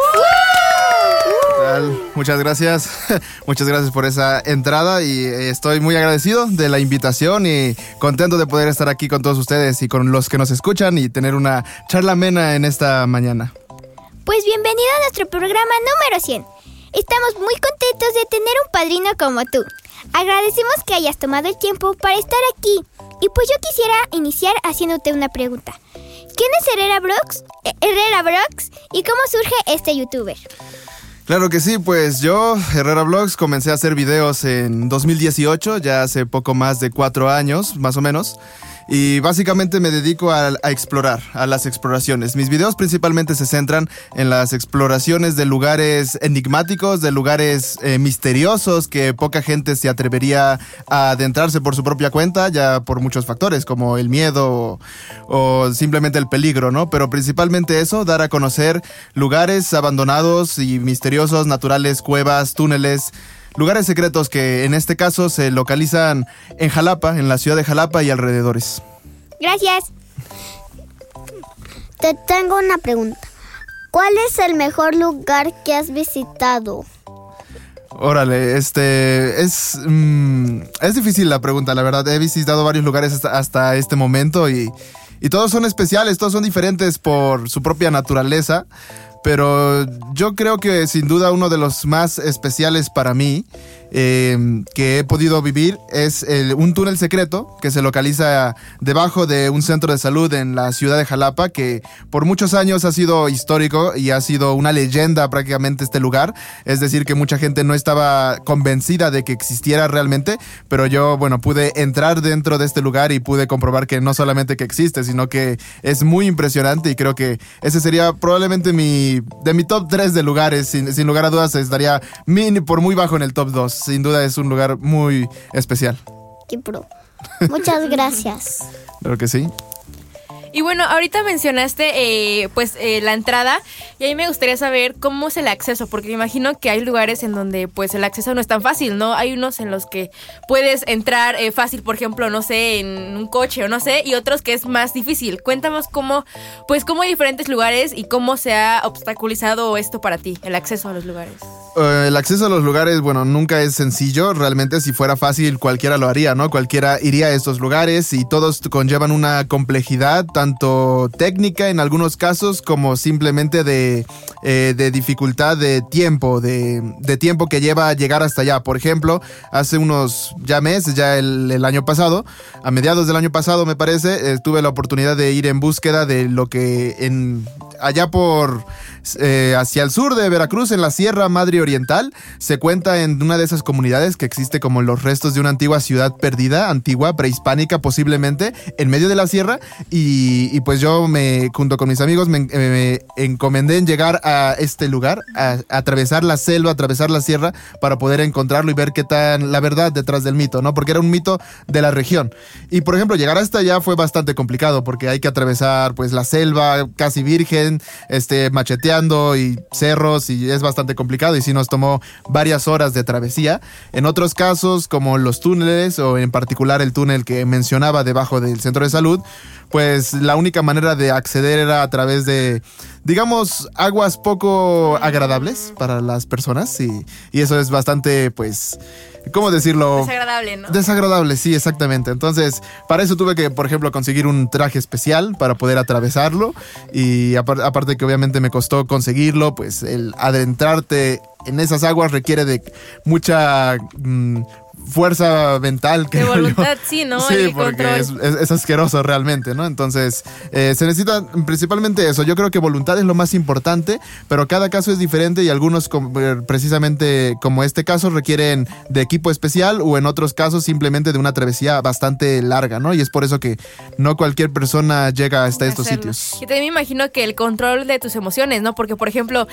¿Qué 1.24 1.64
tal? 1.64 2.02
Muchas 2.16 2.40
gracias. 2.40 2.90
Muchas 3.48 3.68
gracias 3.68 3.92
por 3.92 4.06
esa 4.06 4.42
entrada 4.46 5.02
y 5.02 5.26
eh, 5.26 5.50
estoy 5.50 5.80
muy 5.80 5.96
agradecido 5.96 6.46
de 6.48 6.70
la 6.70 6.80
invitación 6.80 7.46
y 7.46 7.76
contento 8.00 8.38
de 8.38 8.48
poder 8.48 8.68
estar 8.68 8.90
aquí 8.90 9.08
con 9.08 9.22
todos 9.22 9.38
ustedes 9.38 9.82
y 9.82 9.88
con 9.88 10.12
los 10.12 10.30
que 10.30 10.38
nos 10.38 10.52
escuchan 10.52 10.98
y 10.98 11.10
tener 11.10 11.36
una 11.36 11.64
charla 11.90 12.14
amena 12.14 12.56
en 12.56 12.66
esta 12.66 13.08
mañana. 13.08 13.54
Pues 14.26 14.46
bienvenido 14.46 14.90
a 14.98 15.00
nuestro 15.02 15.26
programa 15.28 15.72
número 15.80 16.24
100. 16.24 16.53
Estamos 16.94 17.34
muy 17.40 17.56
contentos 17.56 18.14
de 18.14 18.26
tener 18.30 18.54
un 18.64 18.72
padrino 18.72 19.10
como 19.18 19.44
tú. 19.46 19.66
Agradecemos 20.14 20.76
que 20.86 20.94
hayas 20.94 21.18
tomado 21.18 21.48
el 21.48 21.58
tiempo 21.58 21.94
para 21.96 22.20
estar 22.20 22.40
aquí. 22.56 22.80
Y 23.20 23.30
pues 23.34 23.48
yo 23.50 23.56
quisiera 23.68 23.96
iniciar 24.12 24.54
haciéndote 24.64 25.12
una 25.12 25.30
pregunta. 25.30 25.74
¿Quién 25.94 26.52
es 26.60 26.68
Herrera 26.72 27.00
Vlogs? 27.00 27.44
Eh, 27.64 27.74
Herrera 27.82 28.22
Vlogs 28.22 28.70
y 28.92 29.04
cómo 29.04 29.20
surge 29.30 29.56
este 29.74 29.96
youtuber? 29.96 30.38
Claro 31.26 31.50
que 31.50 31.62
sí, 31.62 31.80
pues 31.80 32.20
yo, 32.22 32.58
Herrera 32.76 33.04
Vlogs, 33.04 33.38
comencé 33.38 33.72
a 33.72 33.76
hacer 33.76 33.96
videos 33.96 34.44
en 34.44 34.90
2018, 34.90 35.78
ya 35.78 36.04
hace 36.04 36.26
poco 36.26 36.54
más 36.54 36.80
de 36.80 36.92
cuatro 36.92 37.30
años, 37.30 37.76
más 37.78 37.98
o 37.98 38.02
menos. 38.02 38.38
Y 38.88 39.20
básicamente 39.22 39.80
me 39.80 39.92
dedico 39.92 40.32
a, 40.32 40.54
explorar, 40.64 41.22
a 41.34 41.48
las 41.48 41.66
exploraciones. 41.66 42.36
Mis 42.36 42.50
videos 42.50 42.76
principalmente 42.76 43.36
se 43.36 43.46
centran 43.46 43.90
en 44.16 44.30
las 44.30 44.54
exploraciones 44.54 45.36
de 45.36 45.46
lugares 45.46 46.18
enigmáticos, 46.22 47.02
de 47.02 47.12
lugares 47.12 47.78
eh, 47.82 47.98
misteriosos 48.00 48.88
que 48.88 49.14
poca 49.14 49.42
gente 49.42 49.76
se 49.76 49.90
atrevería 49.90 50.60
a 50.90 51.12
adentrarse 51.12 51.62
por 51.62 51.76
su 51.76 51.84
propia 51.84 52.10
cuenta, 52.10 52.50
ya 52.50 52.82
por 52.82 53.00
muchos 53.00 53.26
factores, 53.26 53.66
como 53.66 53.98
el 53.98 54.10
miedo 54.10 54.52
o, 54.52 54.80
o 55.28 55.74
simplemente 55.74 56.20
el 56.20 56.28
peligro, 56.28 56.72
¿no? 56.72 56.90
Pero 56.90 57.10
principalmente 57.10 57.80
eso, 57.80 58.06
dar 58.06 58.22
a 58.22 58.30
conocer 58.30 58.82
lugares 59.14 59.74
abandonados 59.74 60.60
y 60.60 60.80
misteriosos, 60.80 61.48
naturales, 61.48 62.02
cuevas, 62.02 62.54
túneles, 62.54 63.12
lugares 63.58 63.86
secretos 63.86 64.30
que 64.30 64.66
en 64.66 64.74
este 64.74 64.96
caso 64.96 65.30
se 65.30 65.52
localizan 65.52 66.26
en 66.58 66.70
Jalapa, 66.70 67.18
en 67.18 67.30
la 67.30 67.38
ciudad 67.38 67.58
de 67.58 67.64
Jalapa 67.64 68.04
y 68.04 68.10
alrededores. 68.10 68.82
Gracias. 69.40 69.92
Te 72.00 72.16
tengo 72.28 72.58
una 72.58 72.78
pregunta. 72.78 73.20
¿Cuál 73.92 74.14
es 74.28 74.40
el 74.40 74.56
mejor 74.56 74.96
lugar 74.96 75.54
que 75.64 75.76
has 75.76 75.94
visitado? 75.94 76.84
Órale, 77.92 78.58
este 78.58 79.42
es 79.42 79.78
mm, 79.86 80.62
es 80.82 80.96
difícil 80.96 81.30
la 81.30 81.40
pregunta, 81.42 81.76
la 81.76 81.84
verdad. 81.84 82.08
He 82.08 82.18
visitado 82.18 82.64
varios 82.64 82.84
lugares 82.84 83.14
hasta, 83.14 83.38
hasta 83.38 83.76
este 83.76 83.96
momento 83.96 84.50
y, 84.50 84.72
y 85.22 85.30
todos 85.30 85.52
son 85.52 85.64
especiales, 85.66 86.18
todos 86.18 86.34
son 86.34 86.44
diferentes 86.44 86.98
por 86.98 87.50
su 87.50 87.62
propia 87.62 87.92
naturaleza. 87.92 88.66
Pero 89.24 89.86
yo 90.14 90.36
creo 90.36 90.58
que 90.58 90.86
sin 90.88 91.08
duda 91.08 91.32
uno 91.32 91.50
de 91.50 91.58
los 91.58 91.86
más 91.86 92.20
especiales 92.20 92.90
para 92.90 93.14
mí 93.14 93.46
eh, 93.96 94.64
que 94.74 94.98
he 94.98 95.04
podido 95.04 95.40
vivir 95.44 95.78
es 95.92 96.24
el- 96.24 96.56
un 96.56 96.74
túnel 96.74 96.98
secreto 96.98 97.56
que 97.62 97.70
se 97.70 97.84
localiza 97.84 98.56
debajo 98.82 99.28
de 99.28 99.52
un 99.52 99.62
centro 99.62 99.92
de 99.94 100.00
salud 100.00 100.34
en 100.34 100.56
la 100.56 100.72
ciudad 100.72 100.98
de 100.98 101.06
Jalapa, 101.06 101.50
que 101.50 101.84
por 102.10 102.26
muchos 102.26 102.56
años 102.56 102.86
ha 102.86 102.92
sido 102.92 103.30
histórico 103.30 103.96
y 103.96 104.10
ha 104.10 104.20
sido 104.20 104.56
una 104.56 104.72
leyenda 104.72 105.30
prácticamente 105.30 105.84
este 105.84 106.00
lugar. 106.00 106.34
Es 106.66 106.80
decir, 106.80 107.06
que 107.06 107.14
mucha 107.14 107.38
gente 107.38 107.64
no 107.64 107.76
estaba 107.76 108.40
convencida 108.44 109.12
de 109.12 109.24
que 109.24 109.32
existiera 109.32 109.88
realmente, 109.88 110.38
pero 110.68 110.88
yo, 110.88 111.16
bueno, 111.20 111.40
pude 111.40 111.72
entrar 111.80 112.24
dentro 112.24 112.58
de 112.58 112.66
este 112.66 112.82
lugar 112.82 113.12
y 113.12 113.20
pude 113.20 113.46
comprobar 113.46 113.86
que 113.86 114.02
no 114.02 114.16
solamente 114.16 114.58
que 114.58 114.64
existe, 114.64 115.04
sino 115.04 115.30
que 115.30 115.60
es 115.84 116.02
muy 116.02 116.26
impresionante 116.26 116.90
y 116.90 116.96
creo 116.96 117.14
que 117.14 117.38
ese 117.62 117.80
sería 117.80 118.12
probablemente 118.14 118.74
mi, 118.74 119.13
de 119.22 119.54
mi 119.54 119.64
top 119.64 119.88
3 119.90 120.14
de 120.14 120.24
lugares, 120.24 120.68
sin, 120.68 120.94
sin 120.94 121.08
lugar 121.08 121.26
a 121.26 121.30
dudas 121.30 121.56
estaría 121.56 122.02
mini 122.26 122.62
por 122.62 122.82
muy 122.82 122.96
bajo 122.96 123.16
en 123.16 123.22
el 123.22 123.34
top 123.34 123.50
2. 123.50 123.74
Sin 123.74 124.04
duda 124.04 124.24
es 124.24 124.38
un 124.38 124.50
lugar 124.50 124.78
muy 124.78 125.28
especial. 125.54 125.98
Qué 126.48 126.60
pro. 126.60 126.86
Muchas 127.50 127.90
gracias. 127.90 128.60
Creo 129.02 129.18
que 129.18 129.28
sí. 129.28 129.48
Y 130.54 130.62
bueno, 130.62 130.84
ahorita 130.84 131.24
mencionaste 131.24 132.44
eh, 132.44 132.50
pues 132.54 132.78
eh, 132.80 133.02
la 133.02 133.14
entrada 133.14 133.60
y 133.98 134.06
a 134.06 134.08
mí 134.08 134.16
me 134.16 134.28
gustaría 134.28 134.56
saber 134.56 134.94
cómo 135.00 135.28
es 135.28 135.38
el 135.38 135.48
acceso, 135.48 135.88
porque 135.88 136.10
me 136.10 136.14
imagino 136.14 136.60
que 136.60 136.70
hay 136.70 136.82
lugares 136.82 137.24
en 137.24 137.32
donde 137.32 137.68
pues 137.68 137.96
el 137.96 138.04
acceso 138.04 138.36
no 138.36 138.40
es 138.40 138.46
tan 138.46 138.62
fácil, 138.62 139.00
¿no? 139.00 139.16
Hay 139.16 139.34
unos 139.34 139.60
en 139.60 139.72
los 139.72 139.88
que 139.88 140.12
puedes 140.48 140.84
entrar 140.86 141.36
eh, 141.36 141.52
fácil, 141.52 141.82
por 141.82 141.96
ejemplo, 141.96 142.30
no 142.30 142.44
sé, 142.44 142.80
en 142.80 143.18
un 143.18 143.28
coche 143.28 143.64
o 143.64 143.68
no 143.68 143.80
sé, 143.80 144.04
y 144.06 144.14
otros 144.14 144.44
que 144.44 144.54
es 144.54 144.68
más 144.68 144.94
difícil. 144.94 145.42
Cuéntanos 145.42 145.88
cómo, 145.88 146.24
pues 146.68 146.86
cómo 146.86 147.02
hay 147.02 147.10
diferentes 147.10 147.48
lugares 147.48 147.92
y 147.96 148.04
cómo 148.04 148.38
se 148.38 148.54
ha 148.54 148.82
obstaculizado 148.84 149.76
esto 149.76 150.02
para 150.02 150.20
ti, 150.20 150.38
el 150.44 150.54
acceso 150.54 150.88
a 150.88 150.94
los 150.94 151.06
lugares. 151.06 151.42
Eh, 151.76 152.06
el 152.08 152.18
acceso 152.18 152.46
a 152.46 152.50
los 152.50 152.64
lugares, 152.64 153.02
bueno, 153.02 153.26
nunca 153.26 153.62
es 153.62 153.74
sencillo. 153.74 154.34
Realmente, 154.34 154.80
si 154.80 154.94
fuera 154.94 155.18
fácil, 155.18 155.58
cualquiera 155.58 155.98
lo 155.98 156.08
haría, 156.08 156.36
¿no? 156.36 156.50
Cualquiera 156.50 157.00
iría 157.02 157.28
a 157.28 157.32
estos 157.32 157.60
lugares 157.60 158.14
y 158.14 158.26
todos 158.26 158.62
conllevan 158.70 159.12
una 159.12 159.48
complejidad, 159.48 160.26
tanto 160.26 161.10
técnica 161.18 161.70
en 161.70 161.80
algunos 161.80 162.16
casos, 162.16 162.62
como 162.62 162.96
simplemente 162.96 163.64
de, 163.64 164.06
eh, 164.44 164.74
de 164.78 164.92
dificultad 164.92 165.58
de 165.58 165.82
tiempo, 165.82 166.42
de, 166.42 166.82
de 167.00 167.18
tiempo 167.18 167.48
que 167.48 167.60
lleva 167.60 167.90
a 167.90 167.94
llegar 167.94 168.22
hasta 168.22 168.44
allá. 168.44 168.60
Por 168.62 168.78
ejemplo, 168.78 169.22
hace 169.52 169.80
unos 169.80 170.36
ya 170.44 170.62
meses, 170.62 170.94
ya 170.94 171.18
el, 171.18 171.64
año 171.66 171.86
pasado, 171.86 172.26
a 172.64 172.70
mediados 172.70 173.08
del 173.08 173.16
año 173.16 173.32
pasado, 173.32 173.66
me 173.66 173.76
parece, 173.76 174.34
eh, 174.34 174.38
tuve 174.44 174.62
la 174.62 174.70
oportunidad 174.70 175.18
de 175.18 175.32
ir 175.32 175.48
en 175.48 175.60
búsqueda 175.60 176.06
de 176.06 176.30
lo 176.30 176.48
que 176.48 176.98
en 177.00 177.48
allá 177.80 178.12
por 178.12 178.64
eh, 179.20 179.56
hacia 179.58 179.84
el 179.84 179.92
sur 179.92 180.16
de 180.16 180.30
Veracruz, 180.30 180.72
en 180.72 180.82
la 180.82 180.92
Sierra 180.92 181.30
Madre 181.30 181.62
Oriental, 181.62 182.14
se 182.38 182.58
cuenta 182.58 183.02
en 183.02 183.22
una 183.22 183.38
de 183.38 183.44
esas 183.44 183.64
comunidades 183.64 184.18
que 184.18 184.26
existe 184.26 184.60
como 184.60 184.82
los 184.82 185.04
restos 185.04 185.34
de 185.34 185.40
una 185.40 185.50
antigua 185.50 185.80
ciudad 185.80 186.16
perdida, 186.16 186.70
antigua, 186.70 187.16
prehispánica 187.16 187.80
posiblemente, 187.80 188.54
en 188.78 188.90
medio 188.90 189.10
de 189.10 189.16
la 189.16 189.28
sierra. 189.28 189.60
Y, 189.90 190.60
pues 190.62 190.80
yo 190.80 191.08
me, 191.08 191.50
junto 191.54 191.78
con 191.78 191.90
mis 191.90 192.02
amigos, 192.02 192.28
me, 192.28 192.42
me 192.42 193.02
encomendé 193.18 193.78
en 193.78 193.86
llegar 193.86 194.22
a 194.24 194.56
este 194.58 194.88
lugar, 194.88 195.22
a, 195.36 195.58
a 195.70 195.78
atravesar 195.78 196.24
la 196.24 196.38
selva, 196.38 196.72
atravesar 196.72 197.12
la 197.12 197.22
sierra, 197.22 197.54
para 197.82 197.98
poder 197.98 198.22
encontrarlo 198.22 198.72
y 198.72 198.74
ver 198.74 198.94
qué 198.94 199.04
tan 199.04 199.52
la 199.52 199.60
verdad 199.60 199.92
detrás 199.92 200.24
del 200.24 200.36
mito, 200.36 200.62
¿no? 200.62 200.74
Porque 200.74 200.92
era 200.92 201.00
un 201.00 201.10
mito 201.10 201.40
de 201.68 201.82
la 201.82 201.92
región. 201.92 202.34
Y 202.70 202.82
por 202.82 202.96
ejemplo, 202.96 203.16
llegar 203.16 203.38
hasta 203.38 203.60
allá 203.60 203.82
fue 203.82 203.96
bastante 203.96 204.36
complicado 204.36 204.84
porque 204.84 205.10
hay 205.10 205.20
que 205.20 205.28
atravesar 205.28 205.96
pues 205.96 206.12
la 206.12 206.24
selva 206.24 206.88
casi 206.96 207.24
virgen, 207.24 207.82
este 208.10 208.50
y 209.02 209.60
cerros 209.72 210.30
y 210.30 210.52
es 210.52 210.62
bastante 210.62 210.94
complicado 210.94 211.36
y 211.36 211.42
sí 211.42 211.52
nos 211.52 211.68
tomó 211.68 212.00
varias 212.30 212.68
horas 212.68 212.94
de 212.94 213.04
travesía. 213.04 213.60
En 213.92 214.06
otros 214.06 214.36
casos, 214.36 214.88
como 214.88 215.18
los 215.18 215.40
túneles 215.40 215.98
o 215.98 216.20
en 216.20 216.30
particular 216.30 216.82
el 216.82 216.94
túnel 216.94 217.26
que 217.26 217.46
mencionaba 217.46 218.04
debajo 218.04 218.40
del 218.40 218.60
centro 218.60 218.84
de 218.84 218.92
salud, 218.92 219.20
pues 219.72 220.14
la 220.14 220.36
única 220.36 220.62
manera 220.62 220.96
de 220.96 221.10
acceder 221.10 221.58
era 221.58 221.82
a 221.82 221.90
través 221.90 222.26
de, 222.26 222.62
digamos, 223.04 223.68
aguas 223.74 224.20
poco 224.20 225.00
agradables 225.02 225.74
para 225.76 226.00
las 226.00 226.28
personas 226.28 226.80
y, 226.80 227.06
y 227.32 227.42
eso 227.42 227.60
es 227.60 227.72
bastante, 227.72 228.30
pues, 228.30 228.78
¿cómo 229.32 229.52
decirlo? 229.52 229.98
Desagradable, 230.00 230.58
¿no? 230.58 230.70
Desagradable, 230.70 231.38
sí, 231.38 231.56
exactamente. 231.56 232.12
Entonces, 232.12 232.62
para 232.88 233.04
eso 233.04 233.16
tuve 233.16 233.36
que, 233.36 233.50
por 233.50 233.66
ejemplo, 233.66 233.92
conseguir 233.92 234.28
un 234.28 234.50
traje 234.50 234.80
especial 234.80 235.36
para 235.38 235.56
poder 235.56 235.78
atravesarlo. 235.78 236.54
Y 236.92 237.34
apar- 237.36 237.62
aparte 237.64 237.96
que 237.98 238.06
obviamente 238.06 238.40
me 238.40 238.50
costó 238.50 238.86
conseguirlo, 238.88 239.56
pues 239.56 239.84
el 239.84 240.14
adentrarte 240.18 241.22
en 241.46 241.60
esas 241.60 241.84
aguas 241.84 242.12
requiere 242.12 242.46
de 242.46 242.62
mucha 243.06 243.78
mm, 243.98 244.44
fuerza 244.90 245.60
mental. 245.62 246.04
De 246.04 246.10
creo 246.10 246.28
yo. 246.36 246.42
voluntad, 246.42 246.78
sí, 246.88 247.06
¿no? 247.06 247.20
Sí, 247.22 247.36
El 247.36 247.54
porque 247.54 248.00
es, 248.00 248.10
es- 248.10 248.36
es 248.42 248.52
asqueroso 248.52 249.02
realmente, 249.04 249.54
¿no? 249.56 249.66
Entonces, 249.66 250.24
eh, 250.52 250.74
se 250.78 250.86
necesita 250.86 251.26
principalmente 251.46 252.08
eso. 252.10 252.24
Yo 252.24 252.36
creo 252.36 252.52
que 252.52 252.60
voluntad 252.60 252.98
es 252.98 253.06
lo 253.06 253.14
más 253.16 253.34
importante, 253.34 254.00
pero 254.28 254.48
cada 254.48 254.70
caso 254.70 254.92
es 254.92 255.00
diferente 255.00 255.44
y 255.44 255.50
algunos, 255.50 255.90
eh, 256.20 256.36
precisamente 256.48 257.36
como 257.42 257.64
este 257.64 257.84
caso, 257.84 258.10
requieren 258.10 258.68
de 258.90 259.02
equipo 259.02 259.32
especial 259.32 259.80
o 259.82 259.98
en 259.98 260.06
otros 260.06 260.34
casos 260.34 260.64
simplemente 260.64 261.12
de 261.14 261.20
una 261.20 261.34
travesía 261.34 261.82
bastante 261.82 262.42
larga, 262.42 262.80
¿no? 262.80 262.94
Y 262.94 263.02
es 263.02 263.10
por 263.10 263.24
eso 263.24 263.40
que 263.40 263.58
no 263.98 264.18
cualquier 264.18 264.50
persona 264.52 265.10
llega 265.12 265.46
hasta 265.46 265.66
estos 265.66 265.88
hacerlo. 265.88 266.14
sitios. 266.14 266.42
Y 266.42 266.46
también 266.46 266.62
me 266.62 266.68
imagino 266.80 267.12
que 267.12 267.24
el 267.24 267.36
control 267.36 267.88
de 267.88 268.00
tus 268.00 268.16
emociones, 268.16 268.62
¿no? 268.62 268.76
Porque, 268.76 268.96
por 268.96 269.08
ejemplo, 269.08 269.48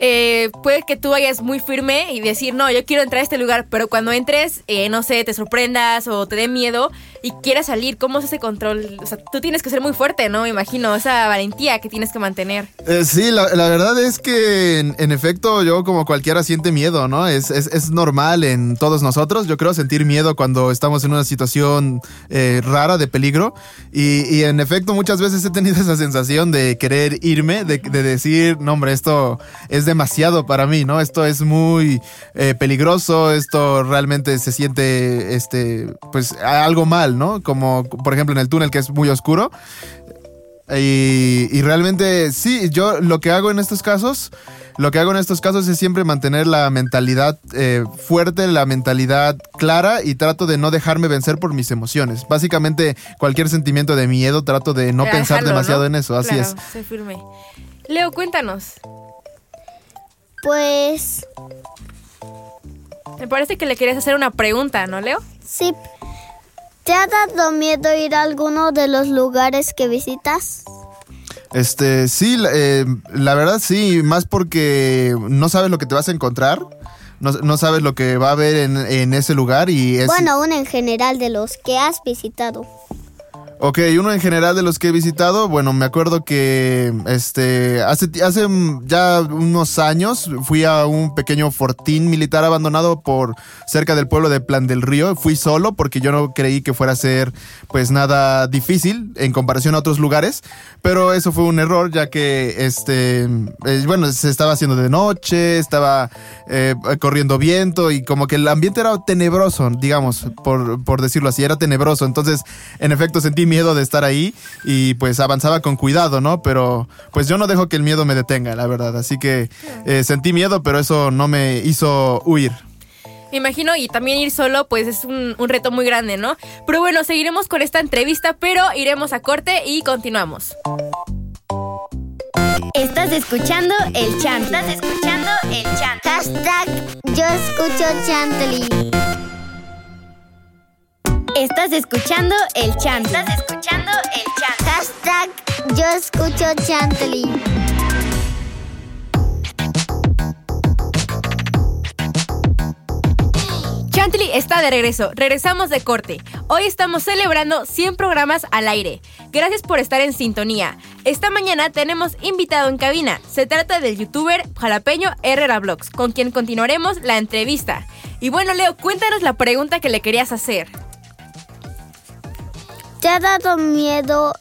eh, 0.00 0.50
puede 0.62 0.82
que 0.86 0.96
tú 0.96 1.10
vayas 1.10 1.40
muy 1.42 1.60
firme 1.60 2.12
y 2.14 2.20
decir, 2.20 2.54
no, 2.54 2.70
yo 2.70 2.84
quiero 2.84 3.02
entrar 3.02 3.20
a 3.20 3.22
este 3.22 3.38
lugar, 3.38 3.66
pero 3.70 3.88
cuando 3.88 4.12
entres, 4.12 4.61
eh, 4.66 4.88
no 4.88 5.02
sé, 5.02 5.24
te 5.24 5.34
sorprendas 5.34 6.08
o 6.08 6.26
te 6.26 6.36
dé 6.36 6.48
miedo 6.48 6.90
y 7.22 7.30
quieras 7.42 7.66
salir, 7.66 7.98
¿cómo 7.98 8.18
es 8.18 8.24
ese 8.24 8.38
control? 8.38 8.98
Tú 9.32 9.40
tienes 9.40 9.62
que 9.62 9.70
ser 9.70 9.80
muy 9.80 9.92
fuerte, 9.92 10.28
¿no? 10.28 10.42
Me 10.42 10.48
imagino, 10.48 10.94
esa 10.94 11.28
valentía 11.28 11.78
que 11.78 11.88
tienes 11.88 12.12
que 12.12 12.18
mantener. 12.18 12.68
Eh, 12.86 13.04
sí, 13.04 13.30
la, 13.30 13.46
verdad 13.68 13.98
es 14.02 14.18
que 14.18 14.80
en, 14.80 14.94
en 14.98 15.12
efecto 15.12 15.62
yo 15.62 15.84
como 15.84 16.04
cualquiera 16.04 16.42
siente 16.42 16.72
miedo, 16.72 17.08
¿no? 17.08 17.28
Es, 17.28 17.50
normal 17.90 18.44
en 18.44 18.76
todos 18.76 19.02
nosotros, 19.02 19.46
yo 19.46 19.56
creo 19.56 19.74
sentir 19.74 20.04
miedo 20.04 20.34
cuando 20.36 20.70
estamos 20.70 21.04
en 21.04 21.12
una 21.12 21.24
situación 21.24 22.00
eh, 22.28 22.60
rara 22.64 22.96
de 22.96 23.06
peligro 23.06 23.54
y, 23.92 24.22
y 24.34 24.44
en 24.44 24.60
efecto 24.60 24.94
muchas 24.94 25.20
veces 25.20 25.44
he 25.44 25.50
tenido 25.50 25.76
esa 25.80 25.96
sensación 25.96 26.50
de 26.50 26.78
querer 26.78 27.18
irme, 27.22 27.64
de, 27.64 27.78
de 27.78 28.02
decir, 28.02 28.58
no 28.60 28.72
hombre, 28.72 28.92
esto 28.92 29.38
es 29.68 29.84
demasiado 29.84 30.46
para 30.46 30.66
mí, 30.66 30.84
¿no? 30.84 31.00
Esto 31.00 31.24
es 31.24 31.42
muy 31.42 32.00
eh, 32.34 32.54
peligroso, 32.54 33.32
esto 33.32 33.82
realmente 33.82 34.38
se 34.38 34.52
siente, 34.52 35.34
este, 35.34 35.94
pues 36.10 36.32
algo 36.32 36.86
mal, 36.86 37.11
¿no? 37.18 37.42
Como 37.42 37.84
por 37.84 38.14
ejemplo 38.14 38.32
en 38.32 38.38
el 38.38 38.48
túnel 38.48 38.70
que 38.70 38.78
es 38.78 38.90
muy 38.90 39.08
oscuro. 39.08 39.50
Y, 40.74 41.48
y 41.50 41.60
realmente 41.62 42.32
sí, 42.32 42.70
yo 42.70 43.00
lo 43.00 43.20
que 43.20 43.30
hago 43.30 43.50
en 43.50 43.58
estos 43.58 43.82
casos, 43.82 44.30
lo 44.78 44.90
que 44.90 44.98
hago 45.00 45.10
en 45.10 45.18
estos 45.18 45.40
casos 45.42 45.68
es 45.68 45.76
siempre 45.78 46.02
mantener 46.04 46.46
la 46.46 46.70
mentalidad 46.70 47.38
eh, 47.52 47.84
fuerte, 48.06 48.46
la 48.46 48.64
mentalidad 48.64 49.36
clara 49.58 50.02
y 50.02 50.14
trato 50.14 50.46
de 50.46 50.56
no 50.56 50.70
dejarme 50.70 51.08
vencer 51.08 51.36
por 51.38 51.52
mis 51.52 51.70
emociones. 51.70 52.24
Básicamente 52.28 52.96
cualquier 53.18 53.50
sentimiento 53.50 53.96
de 53.96 54.06
miedo 54.06 54.44
trato 54.44 54.72
de 54.72 54.92
no 54.94 55.04
pensar 55.04 55.40
dejarlo, 55.40 55.48
demasiado 55.48 55.80
¿no? 55.80 55.86
en 55.88 55.94
eso, 55.96 56.16
así 56.16 56.28
Claro, 56.30 56.42
es. 56.42 56.54
Sé 56.72 56.84
firme. 56.84 57.18
Leo, 57.88 58.10
cuéntanos. 58.12 58.74
Pues 60.42 61.26
Me 63.18 63.28
parece 63.28 63.58
que 63.58 63.66
le 63.66 63.76
querías 63.76 63.98
hacer 63.98 64.14
una 64.14 64.30
pregunta, 64.30 64.86
¿no, 64.86 65.00
Leo? 65.00 65.18
sí. 65.44 65.74
¿Te 66.84 66.92
ha 66.94 67.06
dado 67.06 67.52
miedo 67.52 67.94
ir 67.94 68.14
a 68.14 68.22
alguno 68.22 68.72
de 68.72 68.88
los 68.88 69.06
lugares 69.06 69.72
que 69.76 69.86
visitas? 69.86 70.64
Este, 71.52 72.08
sí, 72.08 72.36
la, 72.36 72.50
eh, 72.52 72.84
la 73.12 73.34
verdad 73.34 73.60
sí, 73.60 74.00
más 74.02 74.26
porque 74.26 75.14
no 75.28 75.48
sabes 75.48 75.70
lo 75.70 75.78
que 75.78 75.86
te 75.86 75.94
vas 75.94 76.08
a 76.08 76.12
encontrar, 76.12 76.60
no, 77.20 77.32
no 77.32 77.56
sabes 77.56 77.82
lo 77.82 77.94
que 77.94 78.16
va 78.16 78.30
a 78.30 78.32
haber 78.32 78.56
en, 78.56 78.76
en 78.76 79.14
ese 79.14 79.34
lugar 79.34 79.70
y 79.70 79.98
es... 79.98 80.06
Bueno, 80.06 80.40
uno 80.40 80.56
en 80.56 80.66
general 80.66 81.18
de 81.18 81.28
los 81.28 81.56
que 81.64 81.78
has 81.78 82.02
visitado. 82.04 82.66
Ok, 83.64 83.78
uno 83.96 84.12
en 84.12 84.20
general 84.20 84.56
de 84.56 84.62
los 84.62 84.80
que 84.80 84.88
he 84.88 84.90
visitado, 84.90 85.48
bueno, 85.48 85.72
me 85.72 85.84
acuerdo 85.84 86.24
que 86.24 86.92
este 87.06 87.80
hace, 87.80 88.10
hace 88.24 88.48
ya 88.86 89.20
unos 89.20 89.78
años 89.78 90.28
fui 90.42 90.64
a 90.64 90.84
un 90.84 91.14
pequeño 91.14 91.52
fortín 91.52 92.10
militar 92.10 92.42
abandonado 92.42 93.02
por 93.02 93.36
cerca 93.68 93.94
del 93.94 94.08
pueblo 94.08 94.30
de 94.30 94.40
Plan 94.40 94.66
del 94.66 94.82
Río. 94.82 95.14
Fui 95.14 95.36
solo 95.36 95.74
porque 95.74 96.00
yo 96.00 96.10
no 96.10 96.34
creí 96.34 96.60
que 96.62 96.74
fuera 96.74 96.94
a 96.94 96.96
ser 96.96 97.32
pues 97.68 97.92
nada 97.92 98.48
difícil 98.48 99.12
en 99.14 99.30
comparación 99.30 99.76
a 99.76 99.78
otros 99.78 100.00
lugares, 100.00 100.42
pero 100.82 101.12
eso 101.12 101.30
fue 101.30 101.44
un 101.44 101.60
error 101.60 101.92
ya 101.92 102.10
que 102.10 102.66
este 102.66 103.28
eh, 103.64 103.84
bueno, 103.86 104.10
se 104.10 104.28
estaba 104.28 104.54
haciendo 104.54 104.74
de 104.74 104.90
noche, 104.90 105.58
estaba 105.58 106.10
eh, 106.48 106.74
corriendo 106.98 107.38
viento 107.38 107.92
y 107.92 108.02
como 108.02 108.26
que 108.26 108.34
el 108.34 108.48
ambiente 108.48 108.80
era 108.80 108.98
tenebroso, 109.06 109.70
digamos, 109.70 110.26
por, 110.42 110.82
por 110.82 111.00
decirlo 111.00 111.28
así, 111.28 111.44
era 111.44 111.54
tenebroso. 111.54 112.06
Entonces, 112.06 112.42
en 112.80 112.90
efecto, 112.90 113.20
sentí 113.20 113.46
miedo 113.52 113.74
de 113.74 113.82
estar 113.82 114.02
ahí 114.02 114.34
y 114.64 114.94
pues 114.94 115.20
avanzaba 115.20 115.60
con 115.60 115.76
cuidado, 115.76 116.22
¿no? 116.22 116.40
Pero 116.40 116.88
pues 117.10 117.28
yo 117.28 117.36
no 117.36 117.46
dejo 117.46 117.68
que 117.68 117.76
el 117.76 117.82
miedo 117.82 118.06
me 118.06 118.14
detenga, 118.14 118.56
la 118.56 118.66
verdad. 118.66 118.96
Así 118.96 119.18
que 119.18 119.50
eh, 119.84 120.04
sentí 120.04 120.32
miedo, 120.32 120.62
pero 120.62 120.78
eso 120.78 121.10
no 121.10 121.28
me 121.28 121.58
hizo 121.58 122.22
huir. 122.24 122.50
Me 123.30 123.36
imagino, 123.36 123.76
y 123.76 123.88
también 123.88 124.16
ir 124.18 124.30
solo, 124.30 124.68
pues 124.68 124.86
es 124.86 125.04
un, 125.04 125.34
un 125.36 125.48
reto 125.50 125.70
muy 125.70 125.84
grande, 125.84 126.16
¿no? 126.16 126.36
Pero 126.66 126.80
bueno, 126.80 127.04
seguiremos 127.04 127.46
con 127.46 127.60
esta 127.60 127.78
entrevista, 127.78 128.36
pero 128.38 128.62
iremos 128.74 129.12
a 129.12 129.20
corte 129.20 129.62
y 129.66 129.82
continuamos. 129.82 130.54
Estás 132.72 133.12
escuchando 133.12 133.74
el 133.94 134.18
chant. 134.22 134.46
Estás 134.46 134.68
escuchando 134.68 135.30
el 135.50 135.64
chant. 135.78 136.02
Hashtag 136.02 136.68
yo 137.14 137.24
escucho 137.24 137.84
Chantley. 138.06 139.21
Estás 141.36 141.72
escuchando 141.72 142.36
el 142.54 142.76
chant. 142.76 143.06
Estás 143.06 143.38
escuchando 143.38 143.90
el 144.14 144.24
chant. 144.38 144.60
Hashtag 144.68 145.30
yo 145.74 145.84
escucho 145.86 146.44
Chantley. 146.66 147.24
Chantilly 153.90 154.30
está 154.34 154.60
de 154.60 154.70
regreso. 154.70 155.10
Regresamos 155.14 155.70
de 155.70 155.80
corte. 155.80 156.20
Hoy 156.48 156.64
estamos 156.64 157.02
celebrando 157.04 157.64
100 157.64 157.96
programas 157.96 158.46
al 158.50 158.68
aire. 158.68 159.00
Gracias 159.30 159.62
por 159.62 159.78
estar 159.78 160.02
en 160.02 160.12
sintonía. 160.12 160.76
Esta 161.04 161.30
mañana 161.30 161.70
tenemos 161.70 162.16
invitado 162.20 162.68
en 162.68 162.76
cabina. 162.76 163.22
Se 163.26 163.46
trata 163.46 163.80
del 163.80 163.96
youtuber 163.96 164.42
jalapeño 164.58 165.12
Herrera 165.22 165.62
con 165.94 166.12
quien 166.12 166.30
continuaremos 166.30 167.00
la 167.00 167.16
entrevista. 167.16 167.86
Y 168.20 168.28
bueno, 168.28 168.52
Leo, 168.52 168.76
cuéntanos 168.76 169.22
la 169.22 169.32
pregunta 169.32 169.80
que 169.80 169.88
le 169.88 170.02
querías 170.02 170.30
hacer. 170.30 170.68
¿Te 173.02 173.08
ha 173.08 173.18
dado 173.18 173.56
miedo 173.56 174.32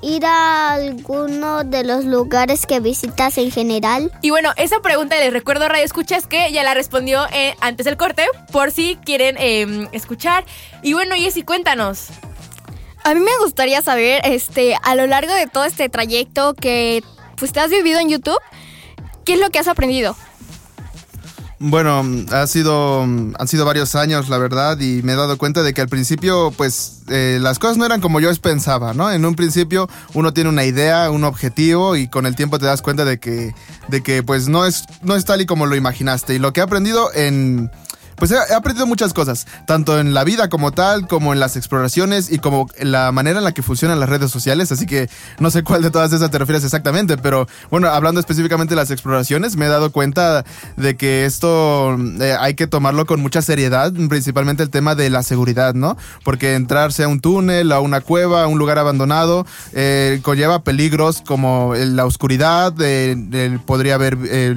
ir 0.00 0.24
a 0.24 0.72
alguno 0.72 1.64
de 1.64 1.84
los 1.84 2.06
lugares 2.06 2.64
que 2.64 2.80
visitas 2.80 3.36
en 3.36 3.50
general? 3.50 4.10
Y 4.22 4.30
bueno, 4.30 4.52
esa 4.56 4.80
pregunta 4.80 5.18
les 5.18 5.34
recuerdo 5.34 5.66
a 5.66 5.68
Radio 5.68 5.84
Escuchas 5.84 6.26
que 6.26 6.50
ya 6.50 6.62
la 6.62 6.72
respondió 6.72 7.26
eh, 7.34 7.54
antes 7.60 7.84
del 7.84 7.98
corte, 7.98 8.24
por 8.52 8.70
si 8.70 8.96
quieren 9.04 9.36
eh, 9.38 9.86
escuchar. 9.92 10.46
Y 10.82 10.94
bueno, 10.94 11.14
Jessy, 11.14 11.42
cuéntanos. 11.42 12.06
A 13.04 13.12
mí 13.12 13.20
me 13.20 13.36
gustaría 13.44 13.82
saber, 13.82 14.22
este, 14.24 14.76
a 14.82 14.94
lo 14.94 15.06
largo 15.06 15.34
de 15.34 15.46
todo 15.46 15.66
este 15.66 15.90
trayecto 15.90 16.54
que 16.54 17.04
pues 17.36 17.52
te 17.52 17.60
has 17.60 17.68
vivido 17.68 18.00
en 18.00 18.08
YouTube, 18.08 18.40
¿qué 19.26 19.34
es 19.34 19.40
lo 19.40 19.50
que 19.50 19.58
has 19.58 19.68
aprendido? 19.68 20.16
Bueno, 21.58 22.04
ha 22.32 22.46
sido, 22.46 23.00
han 23.02 23.48
sido 23.48 23.64
varios 23.64 23.94
años, 23.94 24.28
la 24.28 24.36
verdad, 24.36 24.78
y 24.78 25.02
me 25.02 25.14
he 25.14 25.16
dado 25.16 25.38
cuenta 25.38 25.62
de 25.62 25.72
que 25.72 25.80
al 25.80 25.88
principio, 25.88 26.52
pues, 26.54 27.00
eh, 27.08 27.38
las 27.40 27.58
cosas 27.58 27.78
no 27.78 27.86
eran 27.86 28.02
como 28.02 28.20
yo 28.20 28.30
pensaba, 28.36 28.92
¿no? 28.92 29.10
En 29.10 29.24
un 29.24 29.34
principio 29.34 29.88
uno 30.12 30.34
tiene 30.34 30.50
una 30.50 30.64
idea, 30.64 31.10
un 31.10 31.24
objetivo, 31.24 31.96
y 31.96 32.08
con 32.08 32.26
el 32.26 32.36
tiempo 32.36 32.58
te 32.58 32.66
das 32.66 32.82
cuenta 32.82 33.06
de 33.06 33.18
que, 33.18 33.54
de 33.88 34.02
que 34.02 34.22
pues, 34.22 34.48
no 34.48 34.66
es, 34.66 34.84
no 35.00 35.16
es 35.16 35.24
tal 35.24 35.40
y 35.40 35.46
como 35.46 35.64
lo 35.64 35.76
imaginaste. 35.76 36.34
Y 36.34 36.38
lo 36.38 36.52
que 36.52 36.60
he 36.60 36.62
aprendido 36.62 37.10
en 37.14 37.70
pues 38.16 38.30
he, 38.30 38.54
aprendido 38.54 38.86
muchas 38.86 39.12
cosas, 39.12 39.46
tanto 39.66 39.98
en 39.98 40.14
la 40.14 40.24
vida 40.24 40.48
como 40.48 40.72
tal, 40.72 41.06
como 41.06 41.32
en 41.32 41.40
las 41.40 41.56
exploraciones 41.56 42.30
y 42.30 42.38
como 42.38 42.68
la 42.80 43.12
manera 43.12 43.38
en 43.38 43.44
la 43.44 43.52
que 43.52 43.62
funcionan 43.62 44.00
las 44.00 44.08
redes 44.08 44.30
sociales, 44.30 44.72
así 44.72 44.86
que 44.86 45.08
no 45.38 45.50
sé 45.50 45.62
cuál 45.62 45.82
de 45.82 45.90
todas 45.90 46.12
esas 46.12 46.30
te 46.30 46.38
refieres 46.38 46.64
exactamente, 46.64 47.16
pero 47.16 47.46
bueno, 47.70 47.88
hablando 47.88 48.20
específicamente 48.20 48.74
de 48.74 48.80
las 48.80 48.90
exploraciones, 48.90 49.56
me 49.56 49.66
he 49.66 49.68
dado 49.68 49.92
cuenta 49.92 50.44
de 50.76 50.96
que 50.96 51.24
esto 51.24 51.96
eh, 52.20 52.36
hay 52.38 52.54
que 52.54 52.66
tomarlo 52.66 53.06
con 53.06 53.20
mucha 53.20 53.42
seriedad, 53.42 53.92
principalmente 54.08 54.62
el 54.62 54.70
tema 54.70 54.94
de 54.94 55.10
la 55.10 55.22
seguridad, 55.22 55.74
¿no? 55.74 55.96
Porque 56.24 56.54
entrarse 56.54 57.04
a 57.04 57.08
un 57.08 57.20
túnel, 57.20 57.72
a 57.72 57.80
una 57.80 58.00
cueva, 58.00 58.44
a 58.44 58.46
un 58.46 58.58
lugar 58.58 58.78
abandonado, 58.78 59.46
eh, 59.72 60.20
conlleva 60.22 60.62
peligros 60.62 61.22
como 61.26 61.74
la 61.74 62.04
oscuridad, 62.04 62.74
eh, 62.80 63.58
podría 63.66 63.94
haber 63.94 64.18
eh, 64.24 64.54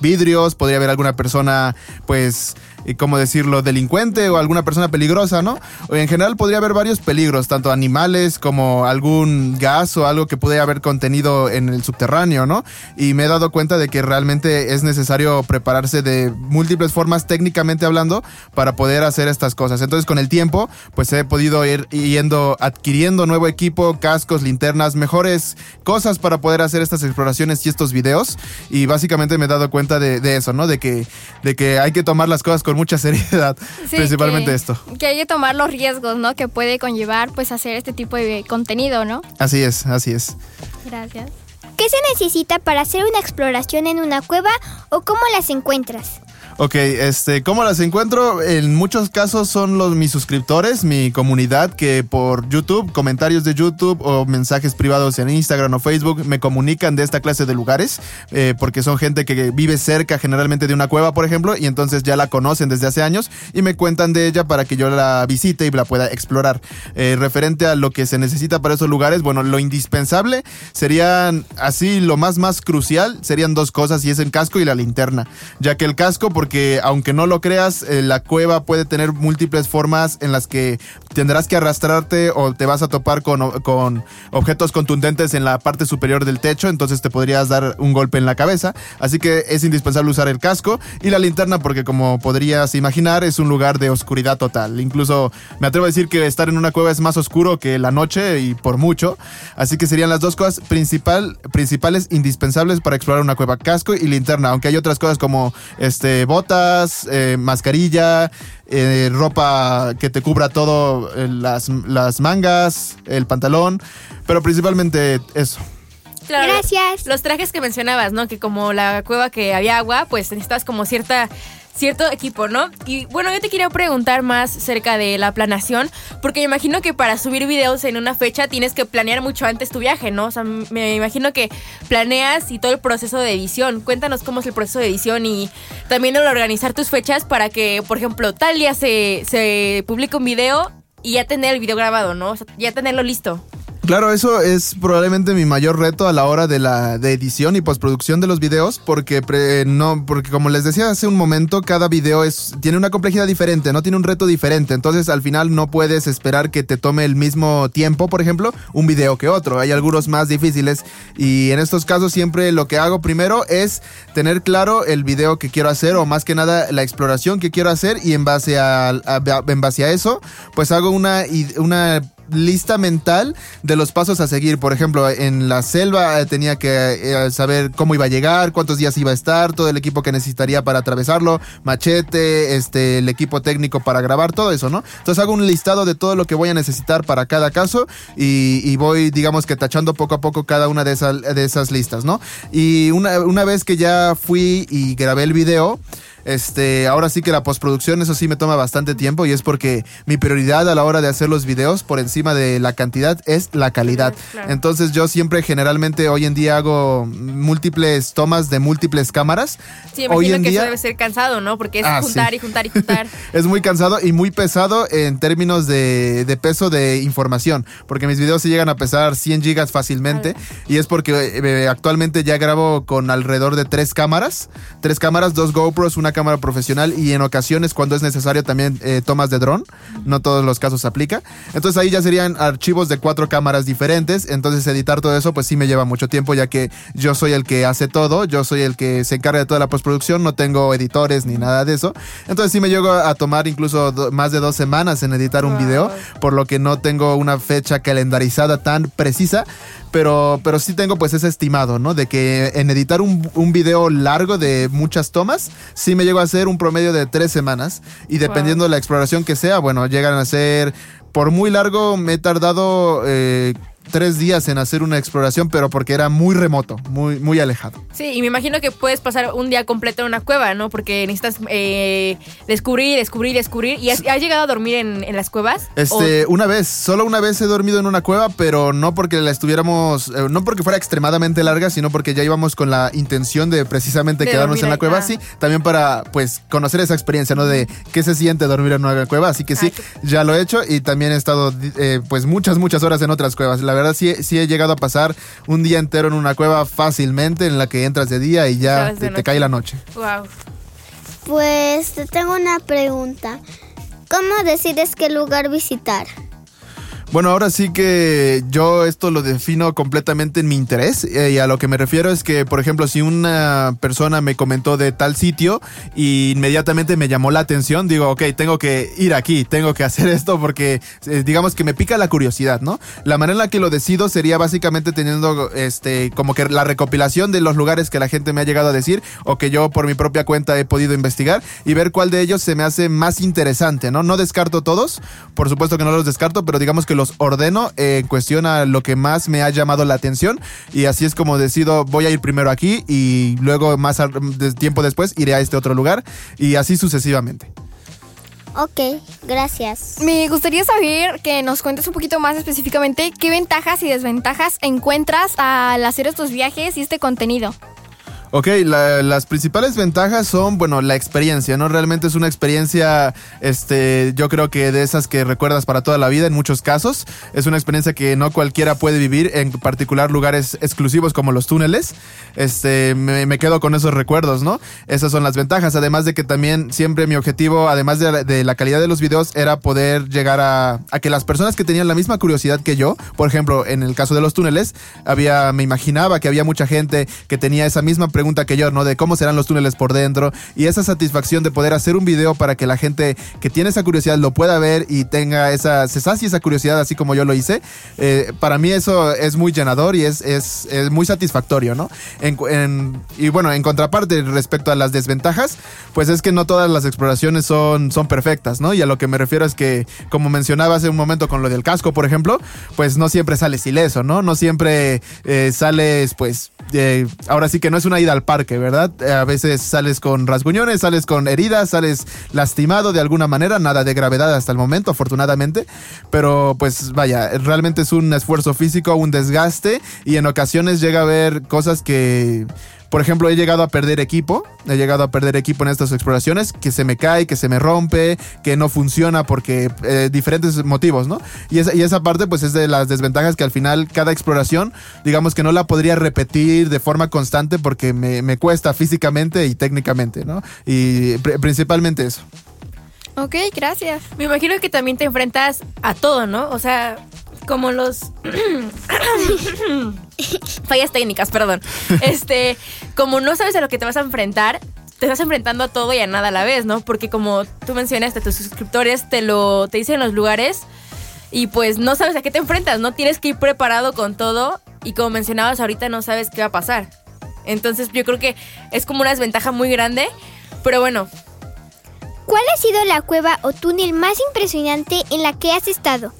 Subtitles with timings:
[0.00, 1.74] vidrios, podría haber alguna persona,
[2.06, 2.54] pues
[2.98, 5.58] cómo decirlo, delincuente o alguna persona peligrosa, ¿no?
[5.90, 10.62] En general podría haber varios peligros, tanto animales como algún gas o algo que pudiera
[10.62, 12.64] haber contenido en el subterráneo, ¿no?
[12.96, 17.86] Y me he dado cuenta de que realmente es necesario prepararse de múltiples formas técnicamente
[17.86, 18.22] hablando
[18.54, 19.80] para poder hacer estas cosas.
[19.80, 25.56] Entonces con el tiempo, pues he podido ir yendo adquiriendo nuevo equipo, cascos, linternas, mejores
[25.84, 28.38] cosas para poder hacer estas exploraciones y estos videos.
[28.70, 30.66] Y básicamente me he dado cuenta de, de eso, ¿no?
[30.66, 31.06] De que,
[31.42, 33.56] de que hay que tomar las cosas con mucha seriedad,
[33.88, 34.78] Sí, principalmente que- esto.
[34.98, 36.34] Que hay que tomar los riesgos, ¿no?
[36.34, 39.22] Que puede conllevar, pues, hacer este tipo de contenido, ¿no?
[39.38, 40.36] Así es, así es.
[40.84, 41.30] Gracias.
[41.76, 44.50] ¿Qué se necesita para hacer una exploración en una cueva
[44.90, 46.20] o cómo las encuentras?
[46.56, 48.40] Ok, este, ¿cómo las encuentro?
[48.40, 54.00] En muchos casos son los mis suscriptores, mi comunidad que por YouTube, comentarios de YouTube
[54.02, 58.54] o mensajes privados en Instagram o Facebook me comunican de esta clase de lugares, eh,
[58.56, 62.14] porque son gente que vive cerca generalmente de una cueva, por ejemplo, y entonces ya
[62.14, 65.66] la conocen desde hace años y me cuentan de ella para que yo la visite
[65.66, 66.60] y la pueda explorar.
[66.94, 71.98] Eh, referente a lo que se necesita para esos lugares, bueno, lo indispensable serían así,
[71.98, 75.26] lo más más crucial serían dos cosas y es el casco y la linterna,
[75.58, 79.66] ya que el casco, porque aunque no lo creas, eh, la cueva puede tener múltiples
[79.66, 80.78] formas en las que
[81.14, 85.86] tendrás que arrastrarte o te vas a topar con, con objetos contundentes en la parte
[85.86, 89.64] superior del techo, entonces te podrías dar un golpe en la cabeza, así que es
[89.64, 93.88] indispensable usar el casco y la linterna porque como podrías imaginar es un lugar de
[93.88, 97.58] oscuridad total, incluso me atrevo a decir que estar en una cueva es más oscuro
[97.58, 99.16] que la noche y por mucho,
[99.56, 104.06] así que serían las dos cosas principal, principales indispensables para explorar una cueva, casco y
[104.06, 108.30] linterna, aunque hay otras cosas como este botas, eh, mascarilla,
[108.66, 113.80] eh, ropa que te cubra todo, eh, las, las mangas, el pantalón,
[114.26, 115.60] pero principalmente eso.
[116.26, 117.06] Claro, Gracias.
[117.06, 118.26] Los trajes que mencionabas, ¿no?
[118.26, 121.28] Que como la cueva que había agua, pues necesitas como cierta
[121.74, 122.70] cierto equipo, ¿no?
[122.86, 125.90] Y bueno, yo te quería preguntar más cerca de la planeación,
[126.22, 129.70] porque me imagino que para subir videos en una fecha tienes que planear mucho antes
[129.70, 130.26] tu viaje, ¿no?
[130.26, 131.50] O sea, me imagino que
[131.88, 133.80] planeas y todo el proceso de edición.
[133.80, 135.50] Cuéntanos cómo es el proceso de edición y
[135.88, 140.24] también el organizar tus fechas para que, por ejemplo, tal día se, se publique un
[140.24, 140.70] video
[141.02, 142.30] y ya tener el video grabado, ¿no?
[142.30, 143.44] O sea, ya tenerlo listo.
[143.86, 147.60] Claro, eso es probablemente mi mayor reto a la hora de la de edición y
[147.60, 151.88] postproducción de los videos, porque pre- no, porque como les decía hace un momento, cada
[151.88, 155.70] video es tiene una complejidad diferente, no tiene un reto diferente, entonces al final no
[155.70, 159.60] puedes esperar que te tome el mismo tiempo, por ejemplo, un video que otro.
[159.60, 160.82] Hay algunos más difíciles
[161.18, 163.82] y en estos casos siempre lo que hago primero es
[164.14, 167.68] tener claro el video que quiero hacer o más que nada la exploración que quiero
[167.68, 170.22] hacer y en base a, a- en base a eso,
[170.54, 171.24] pues hago una
[171.58, 174.58] una lista mental de los pasos a seguir.
[174.58, 178.78] Por ejemplo, en la selva eh, tenía que eh, saber cómo iba a llegar, cuántos
[178.78, 183.42] días iba a estar, todo el equipo que necesitaría para atravesarlo, machete, este, el equipo
[183.42, 184.84] técnico para grabar, todo eso, ¿no?
[184.98, 188.60] Entonces hago un listado de todo lo que voy a necesitar para cada caso y,
[188.64, 192.04] y voy, digamos que tachando poco a poco cada una de esas, de esas listas,
[192.04, 192.20] ¿no?
[192.52, 195.78] Y una, una vez que ya fui y grabé el video,
[196.24, 199.84] Este, ahora sí que la postproducción, eso sí me toma bastante tiempo y es porque
[200.06, 203.50] mi prioridad a la hora de hacer los videos por encima de la cantidad es
[203.52, 204.14] la calidad.
[204.32, 204.50] Claro.
[204.50, 209.58] Entonces yo siempre generalmente hoy en día hago múltiples tomas de múltiples cámaras.
[209.94, 211.58] Sí, hoy en que día eso debe ser cansado, ¿no?
[211.58, 212.36] Porque es Ah, juntar sí.
[212.36, 213.06] y juntar y juntar.
[213.32, 218.18] es muy cansado y muy pesado en términos de, de peso de información, porque mis
[218.18, 220.34] videos se llegan a pesar 100 gigas fácilmente
[220.68, 224.48] y es porque eh, actualmente ya grabo con alrededor de tres cámaras,
[224.80, 229.02] tres cámaras, dos GoPros, una cámara profesional y en ocasiones cuando es necesario también eh,
[229.04, 229.64] tomas de dron,
[230.06, 231.22] no todos los casos aplica.
[231.52, 235.56] Entonces ahí ya serían archivos de cuatro cámaras diferentes, entonces editar todo eso pues sí
[235.56, 238.76] me lleva mucho tiempo ya que yo soy el que hace todo, yo soy el
[238.76, 241.92] que se encarga de toda la postproducción, no tengo editores ni nada de eso.
[242.28, 245.58] Entonces sí me llego a tomar incluso do- más de dos semanas en editar un
[245.58, 249.44] video, por lo que no tengo una fecha calendarizada tan precisa,
[249.94, 251.94] pero, pero sí tengo pues ese estimado, ¿no?
[251.94, 256.24] De que en editar un, un video largo de muchas tomas, sí me llego a
[256.24, 260.14] hacer un promedio de tres semanas y dependiendo de la exploración que sea, bueno, llegan
[260.14, 260.74] a ser,
[261.12, 263.02] por muy largo me he tardado...
[263.06, 263.54] eh,
[263.90, 267.82] tres días en hacer una exploración, pero porque era muy remoto, muy, muy alejado.
[267.92, 270.70] Sí, y me imagino que puedes pasar un día completo en una cueva, ¿no?
[270.70, 273.78] Porque necesitas eh, descubrir, descubrir, descubrir.
[273.78, 275.68] ¿Y has, has llegado a dormir en, en las cuevas?
[275.76, 279.30] Este, una vez, solo una vez he dormido en una cueva, pero no porque la
[279.30, 283.64] estuviéramos, eh, no porque fuera extremadamente larga, sino porque ya íbamos con la intención de
[283.64, 285.02] precisamente De quedarnos en la cueva, ah.
[285.02, 287.46] sí, también para pues conocer esa experiencia, ¿no?
[287.46, 290.40] De qué se siente dormir en una cueva, así que sí, Ay, ya lo he
[290.40, 293.60] hecho y también he estado eh, pues muchas, muchas horas en otras cuevas.
[293.62, 295.14] La verdad sí, sí he llegado a pasar
[295.46, 298.94] un día entero en una cueva fácilmente, en la que entras de día y ya
[298.94, 299.76] te, cae la noche.
[299.94, 300.26] Wow.
[301.26, 303.40] Pues te tengo una pregunta.
[304.08, 306.06] ¿Cómo decides qué lugar visitar?
[307.14, 311.46] Bueno, ahora sí que yo esto lo defino completamente en mi interés eh, y a
[311.46, 315.14] lo que me refiero es que, por ejemplo, si una persona me comentó de tal
[315.14, 315.60] sitio
[315.94, 320.08] y inmediatamente me llamó la atención, digo, ok, tengo que ir aquí, tengo que hacer
[320.08, 322.80] esto porque eh, digamos que me pica la curiosidad, ¿no?
[323.04, 327.30] La manera en la que lo decido sería básicamente teniendo este como que la recopilación
[327.30, 329.86] de los lugares que la gente me ha llegado a decir o que yo por
[329.86, 333.20] mi propia cuenta he podido investigar y ver cuál de ellos se me hace más
[333.20, 334.02] interesante, ¿no?
[334.02, 335.00] No descarto todos,
[335.34, 338.64] por supuesto que no los descarto, pero digamos que los ordeno eh, en cuestión a
[338.64, 340.40] lo que más me ha llamado la atención
[340.72, 344.00] y así es como decido, voy a ir primero aquí y luego más
[344.58, 346.04] tiempo después iré a este otro lugar
[346.38, 347.52] y así sucesivamente.
[348.56, 349.96] Ok, gracias.
[350.00, 355.32] Me gustaría saber que nos cuentes un poquito más específicamente qué ventajas y desventajas encuentras
[355.38, 357.52] al hacer estos viajes y este contenido.
[358.36, 361.68] Ok, la- las principales ventajas son, bueno, la experiencia, ¿no?
[361.68, 366.08] Realmente es una experiencia, este, yo creo que de esas que recuerdas para toda la
[366.08, 367.04] vida en muchos casos.
[367.32, 371.94] Es una experiencia que no cualquiera puede vivir, en particular lugares exclusivos como los túneles.
[372.34, 374.60] Este, me, me quedo con esos recuerdos, ¿no?
[374.88, 378.56] Esas son las ventajas, además de que también siempre mi objetivo, además de, de la
[378.56, 381.94] calidad de los videos, era poder llegar a, a que las personas que tenían la
[381.94, 386.18] misma curiosidad que yo, por ejemplo, en el caso de los túneles, había, me imaginaba
[386.18, 388.84] que había mucha gente que tenía esa misma pregunta que yo, ¿no?
[388.84, 392.34] De cómo serán los túneles por dentro y esa satisfacción de poder hacer un video
[392.34, 396.00] para que la gente que tiene esa curiosidad lo pueda ver y tenga esa, se
[396.00, 397.60] sacie esa curiosidad así como yo lo hice.
[397.98, 401.90] Eh, para mí eso es muy llenador y es, es, es muy satisfactorio, ¿no?
[402.20, 405.58] En- en- y bueno, en contraparte respecto a las desventajas,
[405.92, 408.72] pues es que no todas las exploraciones son, son perfectas, ¿no?
[408.74, 411.48] Y a lo que me refiero es que, como mencionaba hace un momento con lo
[411.50, 412.40] del casco, por ejemplo,
[412.76, 414.22] pues no siempre sales ileso, ¿no?
[414.22, 418.90] No siempre eh, sales, pues, eh, ahora sí que no es una al parque, ¿verdad?
[419.00, 423.84] Eh, a veces sales con rasguñones, sales con heridas, sales lastimado de alguna manera, nada
[423.84, 425.66] de gravedad hasta el momento, afortunadamente,
[426.10, 431.02] pero pues vaya, realmente es un esfuerzo físico, un desgaste y en ocasiones llega a
[431.02, 432.46] haber cosas que...
[432.90, 436.52] Por ejemplo, he llegado a perder equipo, he llegado a perder equipo en estas exploraciones,
[436.52, 441.08] que se me cae, que se me rompe, que no funciona porque eh, diferentes motivos,
[441.08, 441.20] ¿no?
[441.50, 444.72] Y esa, y esa parte pues es de las desventajas que al final cada exploración,
[445.04, 449.54] digamos que no la podría repetir de forma constante porque me, me cuesta físicamente y
[449.56, 450.42] técnicamente, ¿no?
[450.64, 452.22] Y pr- principalmente eso.
[453.16, 454.02] Ok, gracias.
[454.18, 456.48] Me imagino que también te enfrentas a todo, ¿no?
[456.50, 456.96] O sea,
[457.46, 458.12] como los...
[460.66, 461.60] Fallas técnicas, perdón.
[462.02, 462.56] Este,
[462.94, 464.60] como no sabes a lo que te vas a enfrentar,
[464.98, 466.80] te estás enfrentando a todo y a nada a la vez, ¿no?
[466.80, 470.62] Porque como tú mencionaste, tus suscriptores te lo te dicen los lugares
[471.30, 472.92] y pues no sabes a qué te enfrentas, ¿no?
[472.92, 476.52] Tienes que ir preparado con todo y como mencionabas ahorita no sabes qué va a
[476.52, 476.90] pasar.
[477.44, 478.36] Entonces yo creo que
[478.70, 480.08] es como una desventaja muy grande,
[480.62, 481.08] pero bueno,
[482.26, 486.12] ¿Cuál ha sido la cueva o túnel más impresionante en la que has estado?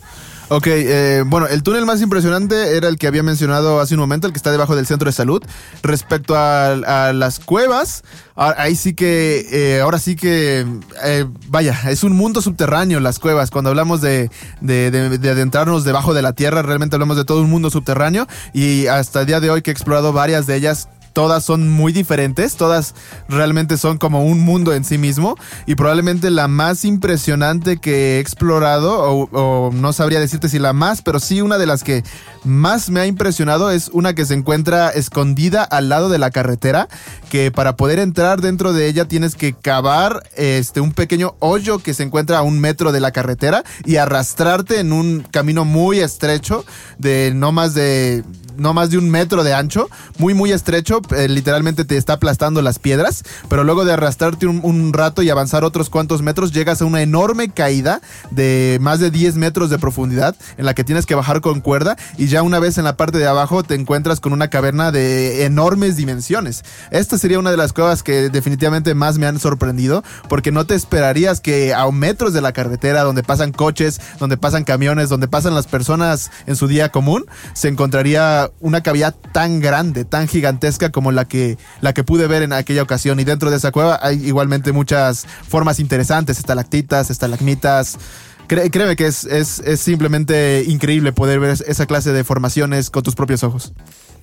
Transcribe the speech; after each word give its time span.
Ok, 0.51 0.67
eh, 0.69 1.23
bueno, 1.27 1.47
el 1.47 1.63
túnel 1.63 1.87
más 1.87 2.03
impresionante 2.03 2.77
era 2.77 2.89
el 2.89 2.99
que 2.99 3.07
había 3.07 3.23
mencionado 3.23 3.81
hace 3.81 3.95
un 3.95 4.01
momento, 4.01 4.27
el 4.27 4.33
que 4.35 4.37
está 4.37 4.53
debajo 4.53 4.77
del 4.77 4.87
centro 4.87 5.07
de 5.07 5.13
salud. 5.13 5.43
Respecto 5.83 6.35
a, 6.37 7.13
las 7.15 7.41
cuevas, 7.41 8.05
ahí 8.37 8.77
sí 8.77 8.93
que, 8.95 9.47
eh, 9.51 9.81
ahora 9.81 9.99
sí 9.99 10.17
que, 10.17 10.67
eh, 11.03 11.25
vaya, 11.49 11.79
es 11.91 12.05
un 12.05 12.13
mundo 12.13 12.43
subterráneo 12.43 13.01
las 13.01 13.19
cuevas. 13.19 13.51
Cuando 13.51 13.71
hablamos 13.71 14.03
de, 14.03 14.31
de, 14.61 14.91
de- 14.91 15.17
de 15.19 15.31
adentrarnos 15.31 15.83
debajo 15.85 16.13
de 16.13 16.21
la 16.23 16.35
tierra, 16.35 16.61
realmente 16.63 16.97
hablamos 16.97 17.17
de 17.17 17.25
todo 17.25 17.41
un 17.41 17.51
mundo 17.51 17.71
subterráneo 17.71 18.27
y 18.53 18.87
hasta 18.87 19.23
el 19.23 19.27
día 19.27 19.41
de 19.41 19.51
hoy 19.51 19.63
que 19.63 19.71
he 19.71 19.73
explorado 19.73 20.13
varias 20.13 20.47
de 20.47 20.57
ellas, 20.57 20.89
todas 21.15 21.45
son 21.45 21.71
muy 21.71 21.93
diferentes, 21.93 22.57
todas 22.57 22.95
realmente 23.29 23.79
son 23.79 23.97
como 23.97 24.25
un 24.25 24.41
mundo 24.41 24.75
en 24.75 24.85
sí 24.85 24.99
mismo 24.99 25.37
y 25.65 25.77
probablemente 25.77 26.31
la 26.31 26.49
más 26.49 26.85
impresionante 26.85 27.79
que 27.79 28.17
he 28.17 28.19
explorado, 28.19 29.29
o, 29.33 29.71
no 29.73 29.93
sabría 29.95 30.21
decirte 30.21 30.49
si 30.49 30.59
la 30.59 30.75
más, 30.75 31.01
pero 31.01 31.21
sí 31.21 31.41
una 31.41 31.57
de 31.57 31.67
las 31.67 31.85
que 31.85 32.03
más 32.45 32.91
me 32.91 33.01
ha 33.01 33.07
impresionado 33.07 33.71
es 33.71 33.89
una 33.93 34.15
que 34.15 34.27
se 34.27 34.35
encuentra 34.35 34.91
escondida 34.91 35.63
al 35.63 35.89
lado 35.89 36.09
de 36.09 36.19
la 36.19 36.31
carretera, 36.31 36.89
que 37.31 37.51
para 37.51 37.77
poder 37.77 38.01
entrar 38.01 38.41
dentro 38.41 38.73
de 38.73 38.89
ella 38.89 39.07
tienes 39.07 39.37
que 39.37 39.55
cavar 39.55 40.29
este, 40.37 40.81
un 40.81 40.93
pequeño 40.93 41.37
hoyo 41.39 41.79
que 41.79 41.95
se 41.95 42.03
encuentra 42.03 42.39
a 42.39 42.43
un 42.43 42.59
metro 42.59 42.91
de 42.91 43.01
la 43.01 43.13
carretera 43.13 43.63
y 43.85 43.97
arrastrarte 43.97 44.81
en 44.81 44.93
un 44.93 45.21
camino 45.31 45.65
muy 45.65 46.01
estrecho 46.01 46.65
de 46.99 47.33
no 47.35 47.53
más 47.53 47.75
de 47.75 48.25
no 48.57 48.75
más 48.75 48.91
de 48.91 48.99
un 48.99 49.11
metro 49.11 49.45
de 49.45 49.55
ancho, 49.55 49.89
muy 50.19 50.35
muy 50.35 50.53
estrecho, 50.53 51.01
eh, 51.17 51.29
literalmente 51.29 51.85
te 51.85 51.97
está 51.97 52.15
aplastando 52.15 52.63
las 52.63 52.79
piedras, 52.79 53.23
pero 53.49 53.65
luego 53.65 53.85
de 53.85 53.93
arrastrarte 53.93 54.47
un, 54.47 54.61
un 54.63 54.93
rato 54.93 55.23
y 55.23 55.31
avanzar 55.31 55.65
otros 55.65 55.91
cuantos 55.91 56.23
metros, 56.23 56.53
llegas 56.53 56.83
a 56.83 56.85
una 56.85 57.03
enorme 57.03 57.49
caída 57.49 58.01
de 58.31 58.79
más 58.81 59.01
de 59.01 59.11
10 59.11 59.37
metros 59.37 59.71
de 59.71 59.79
profundidad 59.79 60.37
en 60.57 60.67
la 60.67 60.75
que 60.75 60.85
tienes 60.85 61.07
que 61.07 61.15
bajar 61.15 61.41
con 61.41 61.61
cuerda 61.61 61.97
y 62.19 62.27
ya 62.27 62.43
una 62.43 62.59
vez 62.59 62.79
en 62.79 62.85
la 62.85 62.97
parte 62.97 63.19
de 63.19 63.27
abajo 63.27 63.63
te 63.63 63.75
encuentras 63.75 64.21
con 64.21 64.33
una 64.33 64.49
caverna 64.49 64.93
de 64.93 65.45
enormes 65.45 65.97
dimensiones. 65.97 66.65
Esta 66.91 67.19
sería 67.19 67.39
una 67.39 67.51
de 67.51 67.57
las 67.57 67.73
cuevas 67.73 68.03
que 68.03 68.29
definitivamente 68.31 68.95
más 68.95 69.19
me 69.19 69.27
han 69.27 69.39
sorprendido 69.39 70.05
porque 70.29 70.53
no 70.53 70.67
te 70.67 70.75
esperarías 70.75 71.41
que 71.41 71.75
a 71.75 71.91
metros 71.91 72.33
de 72.33 72.41
la 72.41 72.53
carretera 72.53 73.03
donde 73.03 73.23
pasan 73.23 73.53
coches, 73.53 74.01
donde 74.19 74.37
pasan 74.37 74.65
camiones, 74.65 75.09
donde 75.09 75.29
pasan 75.29 75.55
las 75.55 75.67
personas 75.67 76.31
en 76.47 76.57
su 76.57 76.67
día 76.67 76.91
común, 76.91 77.25
se 77.55 77.69
encontraría 77.69 78.44
una 78.61 78.83
cavidad 78.83 79.15
tan 79.33 79.61
grande, 79.61 80.05
tan 80.05 80.29
gigantesca 80.29 80.91
como 80.91 81.13
la 81.13 81.27
que, 81.27 81.59
la 81.81 81.93
que 81.93 82.05
pude 82.05 82.27
ver 82.27 82.43
en 82.43 82.53
aquella 82.53 82.83
ocasión. 82.83 83.21
Y 83.21 83.25
dentro 83.25 83.51
de 83.51 83.57
esa 83.57 83.73
cueva 83.73 83.99
hay 84.03 84.25
igualmente 84.25 84.73
muchas 84.73 85.27
formas 85.49 85.81
interesantes, 85.81 86.39
estalactitas, 86.39 87.11
estalagmitas. 87.11 87.99
Créeme 88.47 88.95
que 88.97 89.07
es, 89.07 89.25
es, 89.25 89.61
es 89.61 89.81
simplemente 89.81 90.65
increíble 90.67 91.13
poder 91.13 91.41
ver 91.41 91.57
esa 91.67 91.87
clase 91.87 92.13
de 92.13 92.25
formaciones 92.25 92.91
con 92.91 93.03
tus 93.03 93.15
propios 93.15 93.43
ojos. 93.43 93.73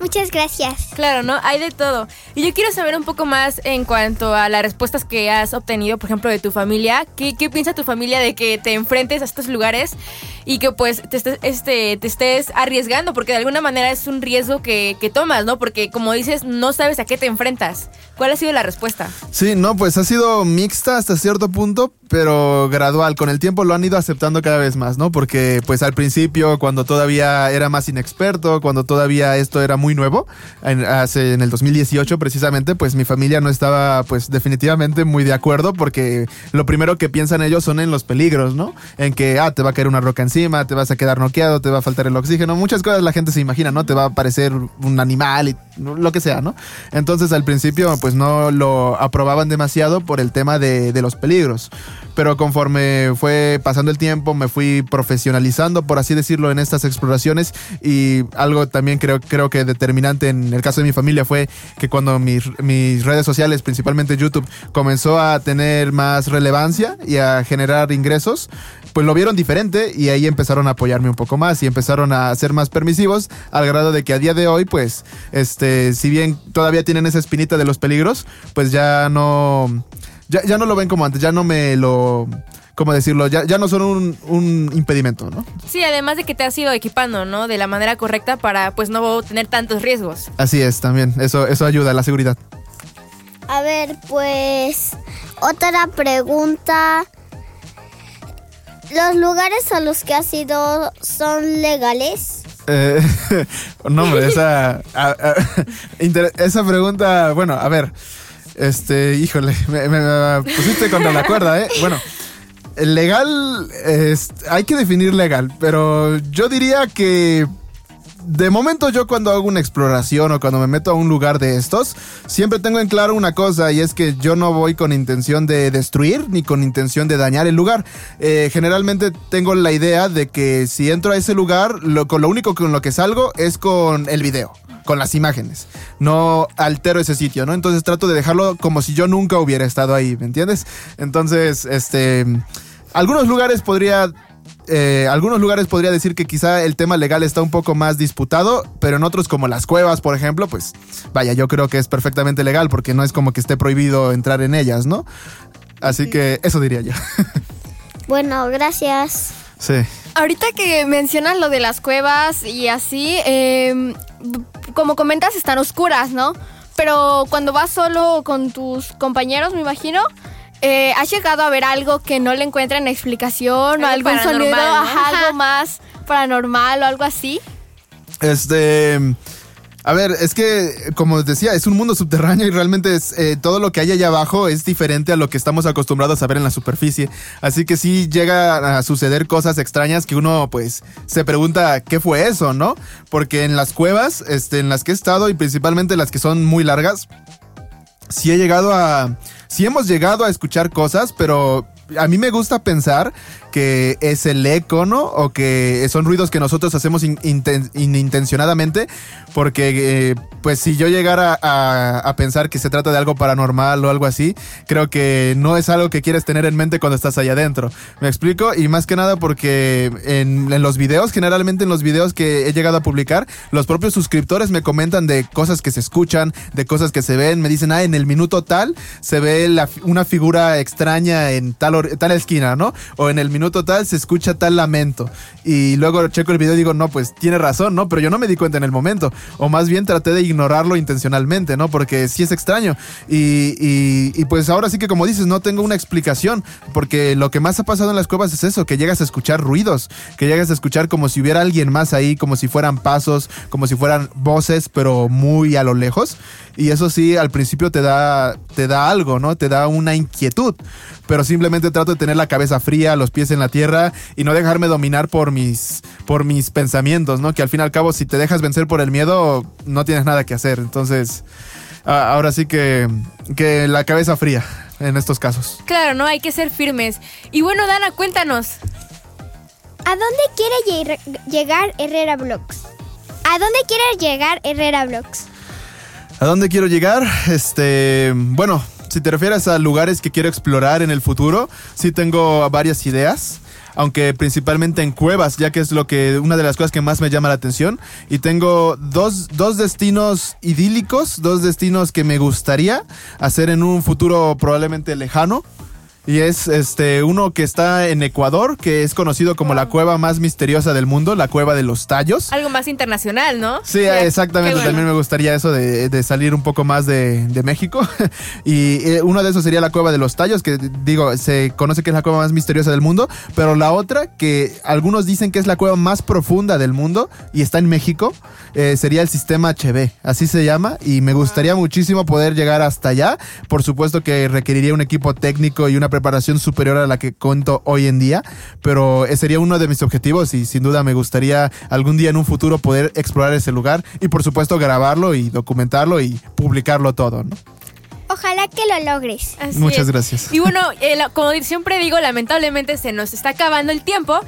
Muchas 0.02 0.32
gracias. 0.32 0.88
Claro, 0.96 1.22
¿no? 1.22 1.38
Hay 1.44 1.60
de 1.60 1.70
todo. 1.70 2.08
Y 2.34 2.42
yo 2.44 2.52
quiero 2.52 2.72
saber 2.72 2.96
un 2.96 3.04
poco 3.04 3.24
más 3.24 3.60
en 3.62 3.84
cuanto 3.84 4.34
a 4.34 4.48
las 4.48 4.62
respuestas 4.62 5.04
que 5.04 5.30
has 5.30 5.54
obtenido, 5.54 5.96
por 5.96 6.08
ejemplo, 6.08 6.28
de 6.28 6.40
tu 6.40 6.50
familia. 6.50 7.06
¿Qué, 7.14 7.36
qué 7.38 7.48
piensa 7.48 7.72
tu 7.72 7.84
familia 7.84 8.18
de 8.18 8.34
que 8.34 8.58
te 8.58 8.74
enfrentes 8.74 9.22
a 9.22 9.24
estos 9.24 9.46
lugares 9.46 9.92
y 10.44 10.58
que 10.58 10.72
pues 10.72 11.08
te 11.08 11.16
estés, 11.16 11.38
este, 11.42 11.96
te 11.98 12.08
estés 12.08 12.50
arriesgando? 12.56 13.12
Porque 13.14 13.30
de 13.30 13.38
alguna 13.38 13.60
manera 13.60 13.92
es 13.92 14.08
un 14.08 14.22
riesgo 14.22 14.60
que, 14.60 14.96
que 15.00 15.08
tomas, 15.08 15.44
¿no? 15.44 15.60
Porque 15.60 15.88
como 15.92 16.12
dices, 16.12 16.42
no 16.42 16.72
sabes 16.72 16.98
a 16.98 17.04
qué 17.04 17.16
te 17.16 17.26
enfrentas. 17.26 17.88
¿Cuál 18.16 18.32
ha 18.32 18.36
sido 18.36 18.52
la 18.52 18.62
respuesta? 18.62 19.08
Sí, 19.30 19.54
no, 19.54 19.76
pues 19.76 19.96
ha 19.96 20.04
sido 20.04 20.44
mixta 20.44 20.96
hasta 20.96 21.16
cierto 21.16 21.48
punto, 21.48 21.94
pero 22.08 22.68
gradual. 22.70 23.14
Con 23.14 23.28
el 23.28 23.38
tiempo 23.38 23.64
lo 23.64 23.74
han 23.74 23.84
ido 23.84 23.96
aceptando 23.96 24.42
cada 24.42 24.58
vez 24.58 24.76
más, 24.76 24.98
¿no? 24.98 25.10
Porque 25.10 25.60
pues 25.66 25.82
al 25.82 25.94
principio, 25.94 26.58
cuando 26.58 26.84
todavía 26.84 27.50
era 27.50 27.68
más 27.68 27.88
inexperto, 27.88 28.60
cuando 28.60 28.84
todavía 28.84 29.36
esto 29.36 29.62
era 29.62 29.76
muy 29.76 29.91
nuevo, 29.94 30.26
en, 30.62 30.84
hace, 30.84 31.34
en 31.34 31.42
el 31.42 31.50
2018 31.50 32.18
precisamente, 32.18 32.74
pues 32.74 32.94
mi 32.94 33.04
familia 33.04 33.40
no 33.40 33.48
estaba 33.48 34.02
pues 34.04 34.30
definitivamente 34.30 35.04
muy 35.04 35.24
de 35.24 35.32
acuerdo 35.32 35.72
porque 35.72 36.26
lo 36.52 36.66
primero 36.66 36.98
que 36.98 37.08
piensan 37.08 37.42
ellos 37.42 37.64
son 37.64 37.80
en 37.80 37.90
los 37.90 38.04
peligros, 38.04 38.54
¿no? 38.54 38.74
En 38.98 39.12
que, 39.14 39.38
ah, 39.38 39.52
te 39.52 39.62
va 39.62 39.70
a 39.70 39.72
caer 39.72 39.88
una 39.88 40.00
roca 40.00 40.22
encima, 40.22 40.66
te 40.66 40.74
vas 40.74 40.90
a 40.90 40.96
quedar 40.96 41.18
noqueado, 41.18 41.60
te 41.60 41.70
va 41.70 41.78
a 41.78 41.82
faltar 41.82 42.06
el 42.06 42.16
oxígeno, 42.16 42.56
muchas 42.56 42.82
cosas 42.82 43.02
la 43.02 43.12
gente 43.12 43.32
se 43.32 43.40
imagina, 43.40 43.70
¿no? 43.70 43.84
Te 43.84 43.94
va 43.94 44.04
a 44.04 44.06
aparecer 44.06 44.52
un 44.52 45.00
animal 45.00 45.48
y 45.48 45.56
lo 45.76 46.12
que 46.12 46.20
sea, 46.20 46.40
¿no? 46.40 46.54
Entonces 46.92 47.32
al 47.32 47.44
principio 47.44 47.96
pues 48.00 48.14
no 48.14 48.50
lo 48.50 49.00
aprobaban 49.00 49.48
demasiado 49.48 50.00
por 50.00 50.20
el 50.20 50.32
tema 50.32 50.58
de, 50.58 50.92
de 50.92 51.02
los 51.02 51.16
peligros. 51.16 51.70
Pero 52.14 52.36
conforme 52.36 53.12
fue 53.16 53.60
pasando 53.62 53.90
el 53.90 53.98
tiempo 53.98 54.34
me 54.34 54.48
fui 54.48 54.82
profesionalizando, 54.82 55.82
por 55.82 55.98
así 55.98 56.14
decirlo, 56.14 56.50
en 56.50 56.58
estas 56.58 56.84
exploraciones 56.84 57.54
y 57.80 58.24
algo 58.36 58.68
también 58.68 58.98
creo, 58.98 59.20
creo 59.20 59.50
que 59.50 59.64
determinante 59.82 60.28
en 60.28 60.54
el 60.54 60.62
caso 60.62 60.80
de 60.80 60.86
mi 60.86 60.92
familia 60.92 61.24
fue 61.24 61.48
que 61.76 61.88
cuando 61.88 62.20
mis, 62.20 62.44
redes 63.04 63.26
sociales, 63.26 63.62
principalmente 63.62 64.16
YouTube, 64.16 64.46
comenzó 64.70 65.18
a 65.18 65.40
tener 65.40 65.90
más 65.90 66.28
relevancia 66.28 66.96
y 67.04 67.16
a 67.16 67.42
generar 67.42 67.90
ingresos, 67.90 68.48
pues 68.92 69.04
lo 69.04 69.12
vieron 69.12 69.34
diferente 69.34 69.92
y 69.92 70.10
ahí 70.10 70.28
empezaron 70.28 70.68
a 70.68 70.70
apoyarme 70.70 71.08
un 71.08 71.16
poco 71.16 71.36
más 71.36 71.60
y 71.64 71.66
empezaron 71.66 72.12
a 72.12 72.32
ser 72.36 72.52
más 72.52 72.68
permisivos 72.68 73.28
al 73.50 73.66
grado 73.66 73.90
de 73.90 74.04
que 74.04 74.12
a 74.12 74.20
día 74.20 74.34
de 74.34 74.46
hoy, 74.46 74.66
pues, 74.66 75.04
este, 75.32 75.94
si 75.94 76.10
bien 76.10 76.38
todavía 76.52 76.84
tienen 76.84 77.06
esa 77.06 77.18
espinita 77.18 77.56
de 77.56 77.64
los 77.64 77.78
peligros, 77.78 78.24
pues 78.54 78.70
ya 78.70 79.08
no, 79.08 79.84
ya 80.28 80.58
no 80.58 80.66
lo 80.66 80.76
ven 80.76 80.88
como 80.88 81.04
antes, 81.04 81.20
ya 81.20 81.32
no 81.32 81.42
me 81.42 81.74
lo, 81.74 82.28
¿cómo 82.82 82.92
decirlo? 82.92 83.28
Ya, 83.28 83.44
ya 83.44 83.58
no 83.58 83.68
son 83.68 83.82
un, 83.82 84.18
un 84.26 84.70
impedimento, 84.74 85.30
¿no? 85.30 85.46
Sí, 85.70 85.84
además 85.84 86.16
de 86.16 86.24
que 86.24 86.34
te 86.34 86.42
has 86.42 86.58
ido 86.58 86.72
equipando, 86.72 87.24
¿no? 87.24 87.46
De 87.46 87.56
la 87.56 87.68
manera 87.68 87.94
correcta 87.94 88.36
para 88.36 88.74
pues 88.74 88.90
no 88.90 89.22
tener 89.22 89.46
tantos 89.46 89.82
riesgos. 89.82 90.30
Así 90.36 90.60
es, 90.60 90.80
también, 90.80 91.14
eso, 91.20 91.46
eso 91.46 91.64
ayuda 91.64 91.92
a 91.92 91.94
la 91.94 92.02
seguridad. 92.02 92.36
A 93.46 93.62
ver, 93.62 93.96
pues 94.08 94.90
otra 95.40 95.86
pregunta. 95.94 97.04
¿Los 98.92 99.14
lugares 99.14 99.70
a 99.70 99.78
los 99.80 100.02
que 100.02 100.14
has 100.14 100.34
ido 100.34 100.92
son 101.00 101.62
legales? 101.62 102.42
Eh, 102.66 103.00
no, 103.88 104.02
hombre, 104.02 104.26
esa, 104.26 104.82
a- 104.94 105.16
a- 105.18 105.34
inter- 106.00 106.32
esa 106.36 106.64
pregunta, 106.66 107.32
bueno, 107.32 107.54
a 107.54 107.68
ver, 107.68 107.92
este, 108.56 109.14
híjole, 109.14 109.54
me, 109.68 109.88
me- 109.88 110.00
me 110.00 110.42
pusiste 110.42 110.90
contra 110.90 111.12
la 111.12 111.24
cuerda, 111.24 111.60
¿eh? 111.60 111.68
Bueno, 111.80 111.98
legal, 112.76 113.68
es- 113.84 114.30
hay 114.48 114.64
que 114.64 114.76
definir 114.76 115.14
legal, 115.14 115.52
pero 115.60 116.18
yo 116.30 116.48
diría 116.48 116.86
que 116.86 117.46
de 118.26 118.50
momento 118.50 118.88
yo 118.90 119.06
cuando 119.06 119.30
hago 119.30 119.42
una 119.42 119.60
exploración 119.60 120.32
o 120.32 120.40
cuando 120.40 120.58
me 120.58 120.66
meto 120.66 120.90
a 120.90 120.94
un 120.94 121.08
lugar 121.08 121.38
de 121.38 121.56
estos, 121.56 121.96
siempre 122.26 122.58
tengo 122.58 122.80
en 122.80 122.88
claro 122.88 123.14
una 123.14 123.32
cosa 123.32 123.72
y 123.72 123.80
es 123.80 123.94
que 123.94 124.14
yo 124.16 124.36
no 124.36 124.52
voy 124.52 124.74
con 124.74 124.92
intención 124.92 125.46
de 125.46 125.70
destruir 125.70 126.26
ni 126.28 126.42
con 126.42 126.62
intención 126.62 127.08
de 127.08 127.16
dañar 127.16 127.46
el 127.46 127.54
lugar. 127.54 127.84
Eh, 128.18 128.50
generalmente 128.52 129.12
tengo 129.30 129.54
la 129.54 129.72
idea 129.72 130.08
de 130.08 130.28
que 130.28 130.66
si 130.66 130.90
entro 130.90 131.12
a 131.12 131.16
ese 131.16 131.34
lugar, 131.34 131.82
lo, 131.82 132.06
con 132.06 132.22
lo 132.22 132.28
único 132.28 132.54
con 132.54 132.72
lo 132.72 132.82
que 132.82 132.92
salgo 132.92 133.32
es 133.36 133.58
con 133.58 134.08
el 134.08 134.22
video. 134.22 134.52
Con 134.84 134.98
las 134.98 135.14
imágenes. 135.14 135.68
No 136.00 136.48
altero 136.56 136.98
ese 136.98 137.14
sitio, 137.14 137.46
¿no? 137.46 137.54
Entonces 137.54 137.84
trato 137.84 138.08
de 138.08 138.14
dejarlo 138.14 138.56
como 138.56 138.82
si 138.82 138.94
yo 138.94 139.06
nunca 139.06 139.38
hubiera 139.38 139.64
estado 139.64 139.94
ahí, 139.94 140.16
¿me 140.16 140.26
entiendes? 140.26 140.66
Entonces, 140.98 141.66
este. 141.66 142.26
Algunos 142.92 143.28
lugares 143.28 143.62
podría 143.62 144.12
eh, 144.68 145.08
algunos 145.10 145.40
lugares 145.40 145.66
podría 145.66 145.90
decir 145.90 146.14
que 146.14 146.24
quizá 146.24 146.62
el 146.62 146.76
tema 146.76 146.96
legal 146.96 147.22
está 147.22 147.42
un 147.42 147.50
poco 147.50 147.74
más 147.74 147.98
disputado, 147.98 148.64
pero 148.80 148.96
en 148.96 149.04
otros 149.04 149.28
como 149.28 149.48
las 149.48 149.66
cuevas, 149.66 150.00
por 150.00 150.14
ejemplo, 150.14 150.46
pues 150.46 150.72
vaya, 151.12 151.32
yo 151.32 151.48
creo 151.48 151.68
que 151.68 151.78
es 151.78 151.88
perfectamente 151.88 152.44
legal 152.44 152.68
porque 152.68 152.94
no 152.94 153.02
es 153.02 153.12
como 153.12 153.32
que 153.32 153.40
esté 153.40 153.56
prohibido 153.56 154.12
entrar 154.12 154.40
en 154.42 154.54
ellas, 154.54 154.86
¿no? 154.86 155.04
Así 155.80 156.08
que 156.08 156.40
eso 156.42 156.60
diría 156.60 156.80
yo. 156.80 156.92
Bueno, 158.08 158.48
gracias. 158.48 159.32
sí. 159.58 159.74
Ahorita 160.14 160.46
que 160.54 160.84
mencionas 160.84 161.38
lo 161.38 161.48
de 161.48 161.60
las 161.60 161.80
cuevas 161.80 162.42
y 162.42 162.68
así, 162.68 163.16
eh, 163.24 163.94
como 164.74 164.96
comentas, 164.96 165.34
están 165.36 165.58
oscuras, 165.58 166.10
¿no? 166.10 166.34
Pero 166.76 167.24
cuando 167.30 167.52
vas 167.52 167.70
solo 167.70 168.22
con 168.24 168.50
tus 168.50 168.92
compañeros, 168.98 169.54
me 169.54 169.60
imagino, 169.60 170.02
eh, 170.62 170.92
¿has 170.96 171.10
llegado 171.10 171.42
a 171.42 171.50
ver 171.50 171.64
algo 171.64 171.98
que 172.02 172.20
no 172.20 172.34
le 172.34 172.44
encuentran 172.44 172.88
explicación 172.88 173.84
o 173.84 173.86
Algo 173.86 174.08
algún 174.08 174.22
sonido, 174.22 174.56
¿no? 174.56 174.62
ajá, 174.62 175.08
algo 175.08 175.36
más 175.36 175.80
paranormal 176.06 176.82
o 176.82 176.86
algo 176.86 177.04
así? 177.04 177.40
Este. 178.20 178.98
A 179.84 179.94
ver, 179.94 180.12
es 180.12 180.32
que, 180.32 180.92
como 180.94 181.24
decía, 181.24 181.54
es 181.54 181.66
un 181.66 181.76
mundo 181.76 181.96
subterráneo 181.96 182.46
y 182.46 182.50
realmente 182.50 182.94
es, 182.94 183.18
eh, 183.18 183.36
todo 183.36 183.58
lo 183.58 183.72
que 183.72 183.80
hay 183.80 183.90
allá 183.90 184.06
abajo 184.06 184.46
es 184.46 184.64
diferente 184.64 185.12
a 185.12 185.16
lo 185.16 185.28
que 185.28 185.36
estamos 185.36 185.66
acostumbrados 185.66 186.22
a 186.22 186.28
ver 186.28 186.36
en 186.36 186.44
la 186.44 186.52
superficie. 186.52 187.10
Así 187.40 187.64
que 187.64 187.76
sí 187.76 188.08
llega 188.08 188.78
a 188.78 188.82
suceder 188.84 189.26
cosas 189.26 189.58
extrañas 189.58 190.06
que 190.06 190.14
uno, 190.14 190.48
pues, 190.50 190.84
se 191.06 191.24
pregunta 191.24 191.80
qué 191.80 191.98
fue 191.98 192.28
eso, 192.28 192.52
¿no? 192.52 192.76
Porque 193.10 193.42
en 193.42 193.56
las 193.56 193.72
cuevas, 193.72 194.20
este, 194.28 194.60
en 194.60 194.68
las 194.68 194.84
que 194.84 194.92
he 194.92 194.94
estado 194.94 195.28
y 195.28 195.34
principalmente 195.34 195.96
las 195.96 196.12
que 196.12 196.20
son 196.20 196.44
muy 196.44 196.62
largas, 196.62 197.08
sí 198.08 198.30
he 198.30 198.38
llegado 198.38 198.72
a. 198.72 199.16
Sí 199.52 199.66
hemos 199.66 199.86
llegado 199.86 200.24
a 200.24 200.30
escuchar 200.30 200.70
cosas, 200.70 201.12
pero 201.12 201.66
a 201.98 202.08
mí 202.08 202.18
me 202.18 202.30
gusta 202.30 202.62
pensar 202.62 203.12
que 203.52 203.98
es 204.00 204.24
el 204.26 204.44
eco, 204.46 204.86
¿no? 204.86 205.04
O 205.04 205.30
que 205.30 205.86
son 205.90 206.04
ruidos 206.04 206.30
que 206.30 206.40
nosotros 206.40 206.74
hacemos 206.74 207.02
in- 207.04 207.18
inten- 207.18 207.70
inintencionadamente, 207.74 208.86
porque 209.34 210.10
eh, 210.10 210.14
pues 210.42 210.58
si 210.58 210.76
yo 210.76 210.88
llegara 210.88 211.38
a, 211.42 212.14
pensar 212.16 212.50
que 212.50 212.58
se 212.58 212.70
trata 212.70 212.92
de 212.92 212.98
algo 212.98 213.14
paranormal 213.14 213.84
o 213.84 213.90
algo 213.90 214.06
así, 214.06 214.34
creo 214.68 214.88
que 214.90 215.34
no 215.36 215.56
es 215.56 215.68
algo 215.68 215.88
que 215.90 216.02
quieres 216.02 216.24
tener 216.24 216.44
en 216.44 216.56
mente 216.56 216.78
cuando 216.78 216.96
estás 216.96 217.16
allá 217.18 217.32
adentro. 217.32 217.70
¿Me 218.00 218.08
explico? 218.08 218.54
Y 218.54 218.68
más 218.68 218.86
que 218.86 218.96
nada 218.96 219.16
porque 219.16 219.90
en, 220.04 220.62
los 220.62 220.76
videos, 220.76 221.12
generalmente 221.12 221.64
en 221.64 221.70
los 221.70 221.82
videos 221.82 222.12
que 222.14 222.48
he 222.48 222.52
llegado 222.52 222.76
a 222.78 222.82
publicar, 222.82 223.26
los 223.50 223.66
propios 223.66 223.94
suscriptores 223.94 224.50
me 224.50 224.62
comentan 224.62 225.06
de 225.06 225.24
cosas 225.32 225.62
que 225.62 225.70
se 225.70 225.80
escuchan, 225.80 226.32
de 226.52 226.64
cosas 226.66 226.92
que 226.92 227.02
se 227.02 227.16
ven, 227.16 227.40
me 227.40 227.48
dicen, 227.48 227.72
ah, 227.72 227.82
en 227.82 227.94
el 227.94 228.06
minuto 228.06 228.42
tal 228.44 228.74
se 229.00 229.20
ve 229.20 229.48
una 229.82 230.04
figura 230.04 230.58
extraña 230.58 231.30
en 231.32 231.54
tal, 231.54 231.74
or- 231.74 231.81
tal 231.98 232.12
esquina, 232.12 232.56
¿no? 232.56 232.72
O 232.96 233.10
en 233.10 233.18
el 233.18 233.30
minuto 233.30 233.64
tal 233.64 233.86
se 233.86 233.96
escucha 233.96 234.34
tal 234.34 234.56
lamento. 234.56 235.10
Y 235.44 235.76
luego 235.76 236.06
checo 236.08 236.32
el 236.32 236.38
video 236.38 236.54
y 236.54 236.56
digo, 236.58 236.74
no, 236.74 236.88
pues 236.88 237.14
tiene 237.14 237.38
razón, 237.38 237.74
¿no? 237.74 237.88
Pero 237.88 238.00
yo 238.00 238.10
no 238.10 238.18
me 238.18 238.26
di 238.26 238.36
cuenta 238.36 238.58
en 238.58 238.64
el 238.64 238.70
momento. 238.72 239.12
O 239.38 239.48
más 239.48 239.68
bien 239.68 239.84
traté 239.86 240.12
de 240.12 240.22
ignorarlo 240.22 240.76
intencionalmente, 240.76 241.56
¿no? 241.56 241.68
Porque 241.68 242.08
sí 242.08 242.22
es 242.22 242.32
extraño. 242.32 242.76
Y, 243.08 243.54
y- 243.58 244.24
pues 244.32 244.48
ahora 244.48 244.70
sí 244.70 244.78
que 244.78 244.88
como 244.88 245.04
dices, 245.04 245.26
no 245.26 245.40
tengo 245.40 245.62
una 245.62 245.74
explicación. 245.74 246.42
Porque 246.72 247.16
lo 247.16 247.30
que 247.30 247.40
más 247.40 247.58
ha 247.60 247.64
pasado 247.64 247.90
en 247.90 247.96
las 247.96 248.06
cuevas 248.06 248.32
es 248.32 248.44
eso, 248.44 248.64
que 248.66 248.76
llegas 248.78 249.00
a 249.00 249.04
escuchar 249.04 249.40
ruidos, 249.40 249.90
que 250.16 250.26
llegas 250.26 250.48
a 250.50 250.52
escuchar 250.54 250.88
como 250.88 251.08
si 251.08 251.20
hubiera 251.20 251.40
alguien 251.40 251.70
más 251.70 251.92
ahí, 251.92 252.16
como 252.16 252.36
si 252.36 252.48
fueran 252.48 252.78
pasos, 252.78 253.28
como 253.50 253.66
si 253.66 253.74
fueran 253.76 254.08
voces, 254.14 254.68
pero 254.68 255.08
muy 255.08 255.56
a 255.56 255.64
lo 255.64 255.74
lejos. 255.74 256.16
Y 256.56 256.70
eso 256.70 256.88
sí, 256.90 257.16
al 257.16 257.30
principio 257.30 257.70
te 257.70 257.82
da, 257.82 258.36
te 258.54 258.68
da 258.68 258.90
algo, 258.90 259.18
¿no? 259.18 259.36
Te 259.36 259.48
da 259.48 259.66
una 259.68 259.94
inquietud. 259.94 260.54
Pero 261.12 261.24
simplemente 261.24 261.70
trato 261.70 261.92
de 261.92 261.98
tener 261.98 262.16
la 262.16 262.26
cabeza 262.26 262.58
fría, 262.58 262.96
los 262.96 263.10
pies 263.10 263.30
en 263.32 263.38
la 263.38 263.50
tierra 263.50 263.92
y 264.16 264.24
no 264.24 264.32
dejarme 264.32 264.66
dominar 264.66 265.08
por 265.08 265.30
mis, 265.30 265.82
por 266.06 266.24
mis 266.24 266.48
pensamientos, 266.50 267.20
¿no? 267.20 267.34
Que 267.34 267.42
al 267.42 267.50
fin 267.50 267.60
y 267.60 267.64
al 267.64 267.70
cabo, 267.70 267.92
si 267.92 268.06
te 268.06 268.16
dejas 268.16 268.40
vencer 268.40 268.66
por 268.66 268.80
el 268.80 268.90
miedo, 268.90 269.44
no 269.66 269.84
tienes 269.84 270.06
nada 270.06 270.24
que 270.24 270.32
hacer. 270.32 270.58
Entonces, 270.58 271.22
a- 271.84 272.14
ahora 272.14 272.32
sí 272.32 272.46
que, 272.46 272.88
que 273.36 273.68
la 273.68 273.84
cabeza 273.84 274.16
fría 274.16 274.42
en 274.80 274.96
estos 274.96 275.18
casos. 275.18 275.60
Claro, 275.66 275.92
¿no? 275.92 276.06
Hay 276.06 276.18
que 276.18 276.32
ser 276.32 276.48
firmes. 276.48 276.96
Y 277.30 277.42
bueno, 277.42 277.66
Dana, 277.66 277.90
cuéntanos. 277.90 278.52
¿A 279.84 279.90
dónde 279.90 280.22
quiere 280.34 280.96
lle- 280.96 281.20
llegar 281.30 281.74
Herrera 281.76 282.16
Vlogs? 282.16 282.62
¿A 283.30 283.38
dónde 283.38 283.58
quiere 283.68 283.84
llegar 284.00 284.40
Herrera 284.44 284.86
Vlogs? 284.86 285.26
¿A 286.20 286.24
dónde 286.24 286.48
quiero 286.48 286.68
llegar? 286.68 287.02
Este, 287.28 288.12
bueno, 288.14 288.64
si 288.92 289.00
te 289.00 289.10
refieres 289.10 289.48
a 289.48 289.58
lugares 289.58 290.02
que 290.02 290.10
quiero 290.10 290.28
explorar 290.28 290.82
en 290.82 290.90
el 290.90 291.00
futuro, 291.00 291.48
sí 291.74 291.92
tengo 291.92 292.48
varias 292.50 292.84
ideas. 292.86 293.40
Aunque 293.74 294.12
principalmente 294.12 294.82
en 294.82 294.92
cuevas, 294.92 295.38
ya 295.38 295.50
que 295.50 295.60
es 295.60 295.72
lo 295.72 295.86
que 295.86 296.18
una 296.18 296.36
de 296.36 296.42
las 296.42 296.58
cosas 296.58 296.70
que 296.70 296.82
más 296.82 297.00
me 297.00 297.08
llama 297.08 297.28
la 297.28 297.34
atención. 297.34 297.80
Y 298.10 298.18
tengo 298.18 298.76
dos, 298.76 299.28
dos 299.28 299.56
destinos 299.56 300.36
idílicos, 300.42 301.22
dos 301.22 301.40
destinos 301.42 301.90
que 301.90 302.04
me 302.04 302.18
gustaría 302.18 302.84
hacer 303.18 303.48
en 303.48 303.62
un 303.62 303.82
futuro 303.82 304.36
probablemente 304.38 304.94
lejano. 304.94 305.42
Y 306.04 306.18
es 306.18 306.48
este 306.48 307.04
uno 307.04 307.32
que 307.32 307.44
está 307.44 307.88
en 307.88 308.02
Ecuador, 308.02 308.56
que 308.56 308.82
es 308.82 308.92
conocido 308.92 309.36
como 309.36 309.54
la 309.54 309.68
cueva 309.68 309.98
más 309.98 310.18
misteriosa 310.18 310.72
del 310.74 310.84
mundo, 310.84 311.14
la 311.14 311.28
cueva 311.28 311.54
de 311.54 311.62
los 311.62 311.86
tallos. 311.86 312.32
Algo 312.32 312.48
más 312.48 312.66
internacional, 312.66 313.40
¿no? 313.40 313.60
Sí, 313.62 313.80
exactamente. 313.80 314.54
bueno. 314.54 314.68
También 314.68 314.86
me 314.88 314.94
gustaría 314.94 315.32
eso 315.32 315.52
de, 315.52 315.88
de 315.88 316.02
salir 316.02 316.34
un 316.34 316.42
poco 316.42 316.64
más 316.64 316.86
de, 316.86 317.24
de 317.28 317.42
México. 317.44 317.86
y 318.44 318.84
eh, 318.84 319.02
uno 319.02 319.22
de 319.22 319.30
esos 319.30 319.44
sería 319.44 319.60
la 319.60 319.70
Cueva 319.70 319.92
de 319.92 319.98
los 319.98 320.16
Tallos, 320.16 320.42
que 320.42 320.58
digo, 320.84 321.16
se 321.16 321.52
conoce 321.54 321.84
que 321.84 321.90
es 321.90 321.94
la 321.94 322.02
cueva 322.02 322.18
más 322.18 322.32
misteriosa 322.32 322.72
del 322.72 322.80
mundo. 322.80 323.08
Pero 323.36 323.54
la 323.54 323.72
otra, 323.72 324.08
que 324.16 324.52
algunos 324.64 325.06
dicen 325.06 325.30
que 325.30 325.38
es 325.38 325.46
la 325.46 325.54
cueva 325.54 325.76
más 325.76 326.02
profunda 326.02 326.58
del 326.58 326.72
mundo 326.72 327.10
y 327.32 327.42
está 327.42 327.58
en 327.58 327.66
México, 327.66 328.12
eh, 328.54 328.76
sería 328.76 329.02
el 329.02 329.08
sistema 329.08 329.54
HB. 329.54 329.90
Así 330.02 330.26
se 330.26 330.44
llama. 330.44 330.78
Y 330.84 331.00
me 331.00 331.12
gustaría 331.12 331.54
muchísimo 331.54 332.04
poder 332.04 332.34
llegar 332.34 332.60
hasta 332.60 332.88
allá. 332.88 333.18
Por 333.46 333.62
supuesto 333.62 334.00
que 334.02 334.26
requeriría 334.26 334.74
un 334.74 334.80
equipo 334.80 335.14
técnico 335.14 335.68
y 335.68 335.76
una 335.76 335.91
preparación 335.92 336.40
superior 336.40 336.76
a 336.78 336.86
la 336.88 336.98
que 336.98 337.12
cuento 337.12 337.62
hoy 337.64 337.86
en 337.86 338.00
día. 338.00 338.22
Pero 338.62 339.04
ese 339.06 339.18
sería 339.22 339.38
uno 339.38 339.60
de 339.60 339.68
mis 339.68 339.82
objetivos 339.82 340.34
y 340.34 340.44
sin 340.46 340.64
duda 340.64 340.82
me 340.82 340.94
gustaría 340.94 341.52
algún 341.70 341.96
día 341.96 342.10
en 342.10 342.16
un 342.16 342.24
futuro 342.24 342.58
poder 342.58 342.90
explorar 342.96 343.32
ese 343.34 343.52
lugar 343.52 343.84
y 344.00 344.08
por 344.08 344.24
supuesto 344.24 344.58
grabarlo 344.58 345.14
y 345.14 345.30
documentarlo 345.30 346.00
y 346.00 346.18
publicarlo 346.34 346.92
todo. 346.94 347.22
¿no? 347.22 347.36
Ojalá 348.08 348.48
que 348.48 348.62
lo 348.68 348.92
logres. 348.92 349.36
Así 349.40 349.58
Muchas 349.58 349.80
es. 349.82 349.86
gracias. 349.92 350.32
Y 350.32 350.38
bueno, 350.40 350.58
eh, 350.80 350.96
la- 350.96 351.08
como 351.10 351.30
siempre 351.42 351.78
digo, 351.78 352.00
lamentablemente 352.00 352.76
se 352.78 352.92
nos 352.92 353.14
está 353.14 353.28
acabando 353.30 353.70
el 353.72 353.82
tiempo. 353.82 354.18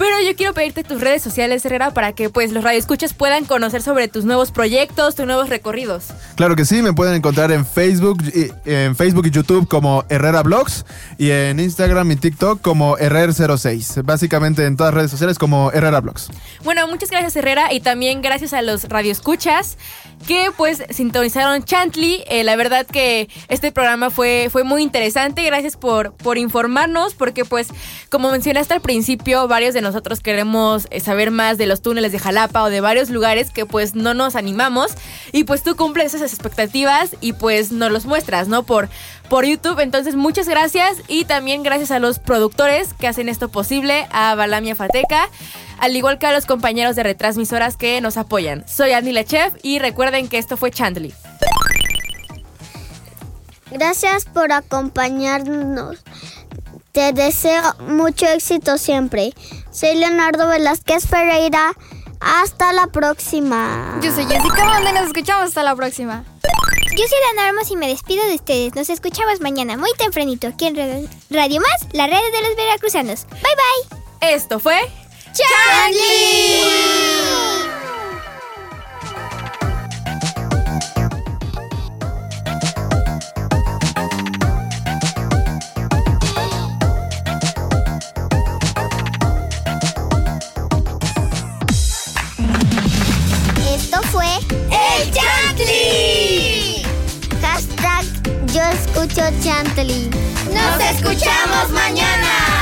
Pero 0.00 0.18
yo 0.26 0.34
quiero 0.34 0.54
pedirte 0.54 0.82
tus 0.82 0.98
redes 1.02 1.20
sociales, 1.22 1.62
Herrera, 1.66 1.90
para 1.92 2.14
que 2.14 2.30
pues 2.30 2.52
los 2.52 2.64
radioescuchas 2.64 3.12
puedan 3.12 3.44
conocer 3.44 3.82
sobre 3.82 4.08
tus 4.08 4.24
nuevos 4.24 4.50
proyectos, 4.50 5.14
tus 5.14 5.26
nuevos 5.26 5.50
recorridos. 5.50 6.04
Claro 6.36 6.56
que 6.56 6.64
sí, 6.64 6.80
me 6.80 6.94
pueden 6.94 7.12
encontrar 7.16 7.52
en 7.52 7.66
Facebook, 7.66 8.22
y- 8.34 8.50
en 8.64 8.96
Facebook 8.96 9.26
y 9.26 9.30
YouTube 9.30 9.68
como 9.68 10.06
Herrera 10.08 10.42
Blogs 10.42 10.86
y 11.18 11.30
en 11.32 11.60
Instagram 11.60 12.10
y 12.12 12.16
TikTok 12.16 12.62
como 12.62 12.96
Herrer06. 12.96 14.02
Básicamente 14.02 14.64
en 14.64 14.78
todas 14.78 14.94
las 14.94 15.00
redes 15.02 15.10
sociales 15.10 15.38
como 15.38 15.70
Herrera 15.70 16.00
Blogs. 16.00 16.30
Bueno, 16.64 16.88
muchas 16.88 17.10
gracias 17.10 17.36
Herrera 17.36 17.70
y 17.70 17.80
también 17.80 18.22
gracias 18.22 18.54
a 18.54 18.62
los 18.62 18.84
radioescuchas 18.84 19.76
que 20.26 20.46
pues 20.56 20.82
sintonizaron 20.88 21.62
Chantley. 21.62 22.24
Eh, 22.26 22.42
la 22.42 22.56
verdad 22.56 22.86
que 22.86 23.28
este 23.48 23.70
programa 23.70 24.08
fue, 24.08 24.48
fue 24.50 24.64
muy 24.64 24.82
interesante. 24.82 25.42
Gracias 25.44 25.76
por, 25.76 26.14
por 26.14 26.38
informarnos 26.38 27.12
porque 27.12 27.44
pues 27.44 27.68
como 28.08 28.30
mencionaste 28.30 28.72
al 28.72 28.80
principio, 28.80 29.46
varios 29.46 29.74
de 29.74 29.80
nosotros 29.82 29.89
queremos 30.22 30.86
eh, 30.90 31.00
saber 31.00 31.30
más 31.30 31.58
de 31.58 31.66
los 31.66 31.82
túneles 31.82 32.12
de 32.12 32.18
Jalapa 32.18 32.62
o 32.62 32.70
de 32.70 32.80
varios 32.80 33.10
lugares 33.10 33.50
que 33.50 33.66
pues 33.66 33.94
no 33.94 34.14
nos 34.14 34.36
animamos 34.36 34.92
y 35.32 35.44
pues 35.44 35.62
tú 35.62 35.76
cumples 35.76 36.14
esas 36.14 36.32
expectativas 36.32 37.16
y 37.20 37.32
pues 37.32 37.72
nos 37.72 37.90
los 37.90 38.06
muestras, 38.06 38.48
¿no? 38.48 38.62
Por, 38.62 38.88
por 39.28 39.44
YouTube. 39.44 39.80
Entonces 39.80 40.14
muchas 40.14 40.48
gracias 40.48 40.98
y 41.08 41.24
también 41.24 41.62
gracias 41.62 41.90
a 41.90 41.98
los 41.98 42.18
productores 42.18 42.94
que 42.94 43.08
hacen 43.08 43.28
esto 43.28 43.48
posible, 43.48 44.06
a 44.10 44.34
Balamia 44.34 44.74
Fateca 44.74 45.28
al 45.80 45.96
igual 45.96 46.18
que 46.18 46.26
a 46.26 46.32
los 46.32 46.46
compañeros 46.46 46.94
de 46.94 47.02
retransmisoras 47.02 47.76
que 47.76 48.00
nos 48.00 48.16
apoyan. 48.16 48.64
Soy 48.68 48.92
Andy 48.92 49.12
Lechef 49.12 49.54
y 49.62 49.78
recuerden 49.78 50.28
que 50.28 50.38
esto 50.38 50.56
fue 50.56 50.70
Chantley. 50.70 51.14
Gracias 53.70 54.26
por 54.26 54.52
acompañarnos. 54.52 55.98
Te 56.92 57.12
deseo 57.12 57.62
mucho 57.88 58.26
éxito 58.26 58.76
siempre. 58.76 59.32
Soy 59.72 59.94
Leonardo 59.96 60.48
Velázquez 60.48 61.06
Ferreira. 61.06 61.72
Hasta 62.20 62.72
la 62.72 62.86
próxima. 62.88 63.98
Yo 64.02 64.12
soy 64.12 64.26
Jessica 64.26 64.64
Banda 64.66 64.90
y 64.90 64.92
nos 64.94 65.06
escuchamos 65.06 65.44
hasta 65.48 65.62
la 65.62 65.74
próxima. 65.74 66.24
Yo 66.42 67.06
soy 67.06 67.18
Dana 67.34 67.48
Armos 67.48 67.70
y 67.70 67.76
me 67.76 67.88
despido 67.88 68.26
de 68.26 68.34
ustedes. 68.34 68.74
Nos 68.74 68.90
escuchamos 68.90 69.40
mañana 69.40 69.78
muy 69.78 69.90
tempranito 69.96 70.48
aquí 70.48 70.66
en 70.66 70.76
Radio- 71.30 71.60
Más, 71.62 71.92
la 71.92 72.06
red 72.06 72.18
de 72.32 72.48
los 72.48 72.56
veracruzanos. 72.56 73.26
Bye 73.30 73.40
bye. 74.20 74.34
Esto 74.34 74.58
fue 74.60 74.78
Esto 75.32 75.44
escucho 98.90 99.22
Chantley. 99.42 100.10
Nos 100.52 100.90
escuchamos 100.90 101.70
mañana. 101.70 102.59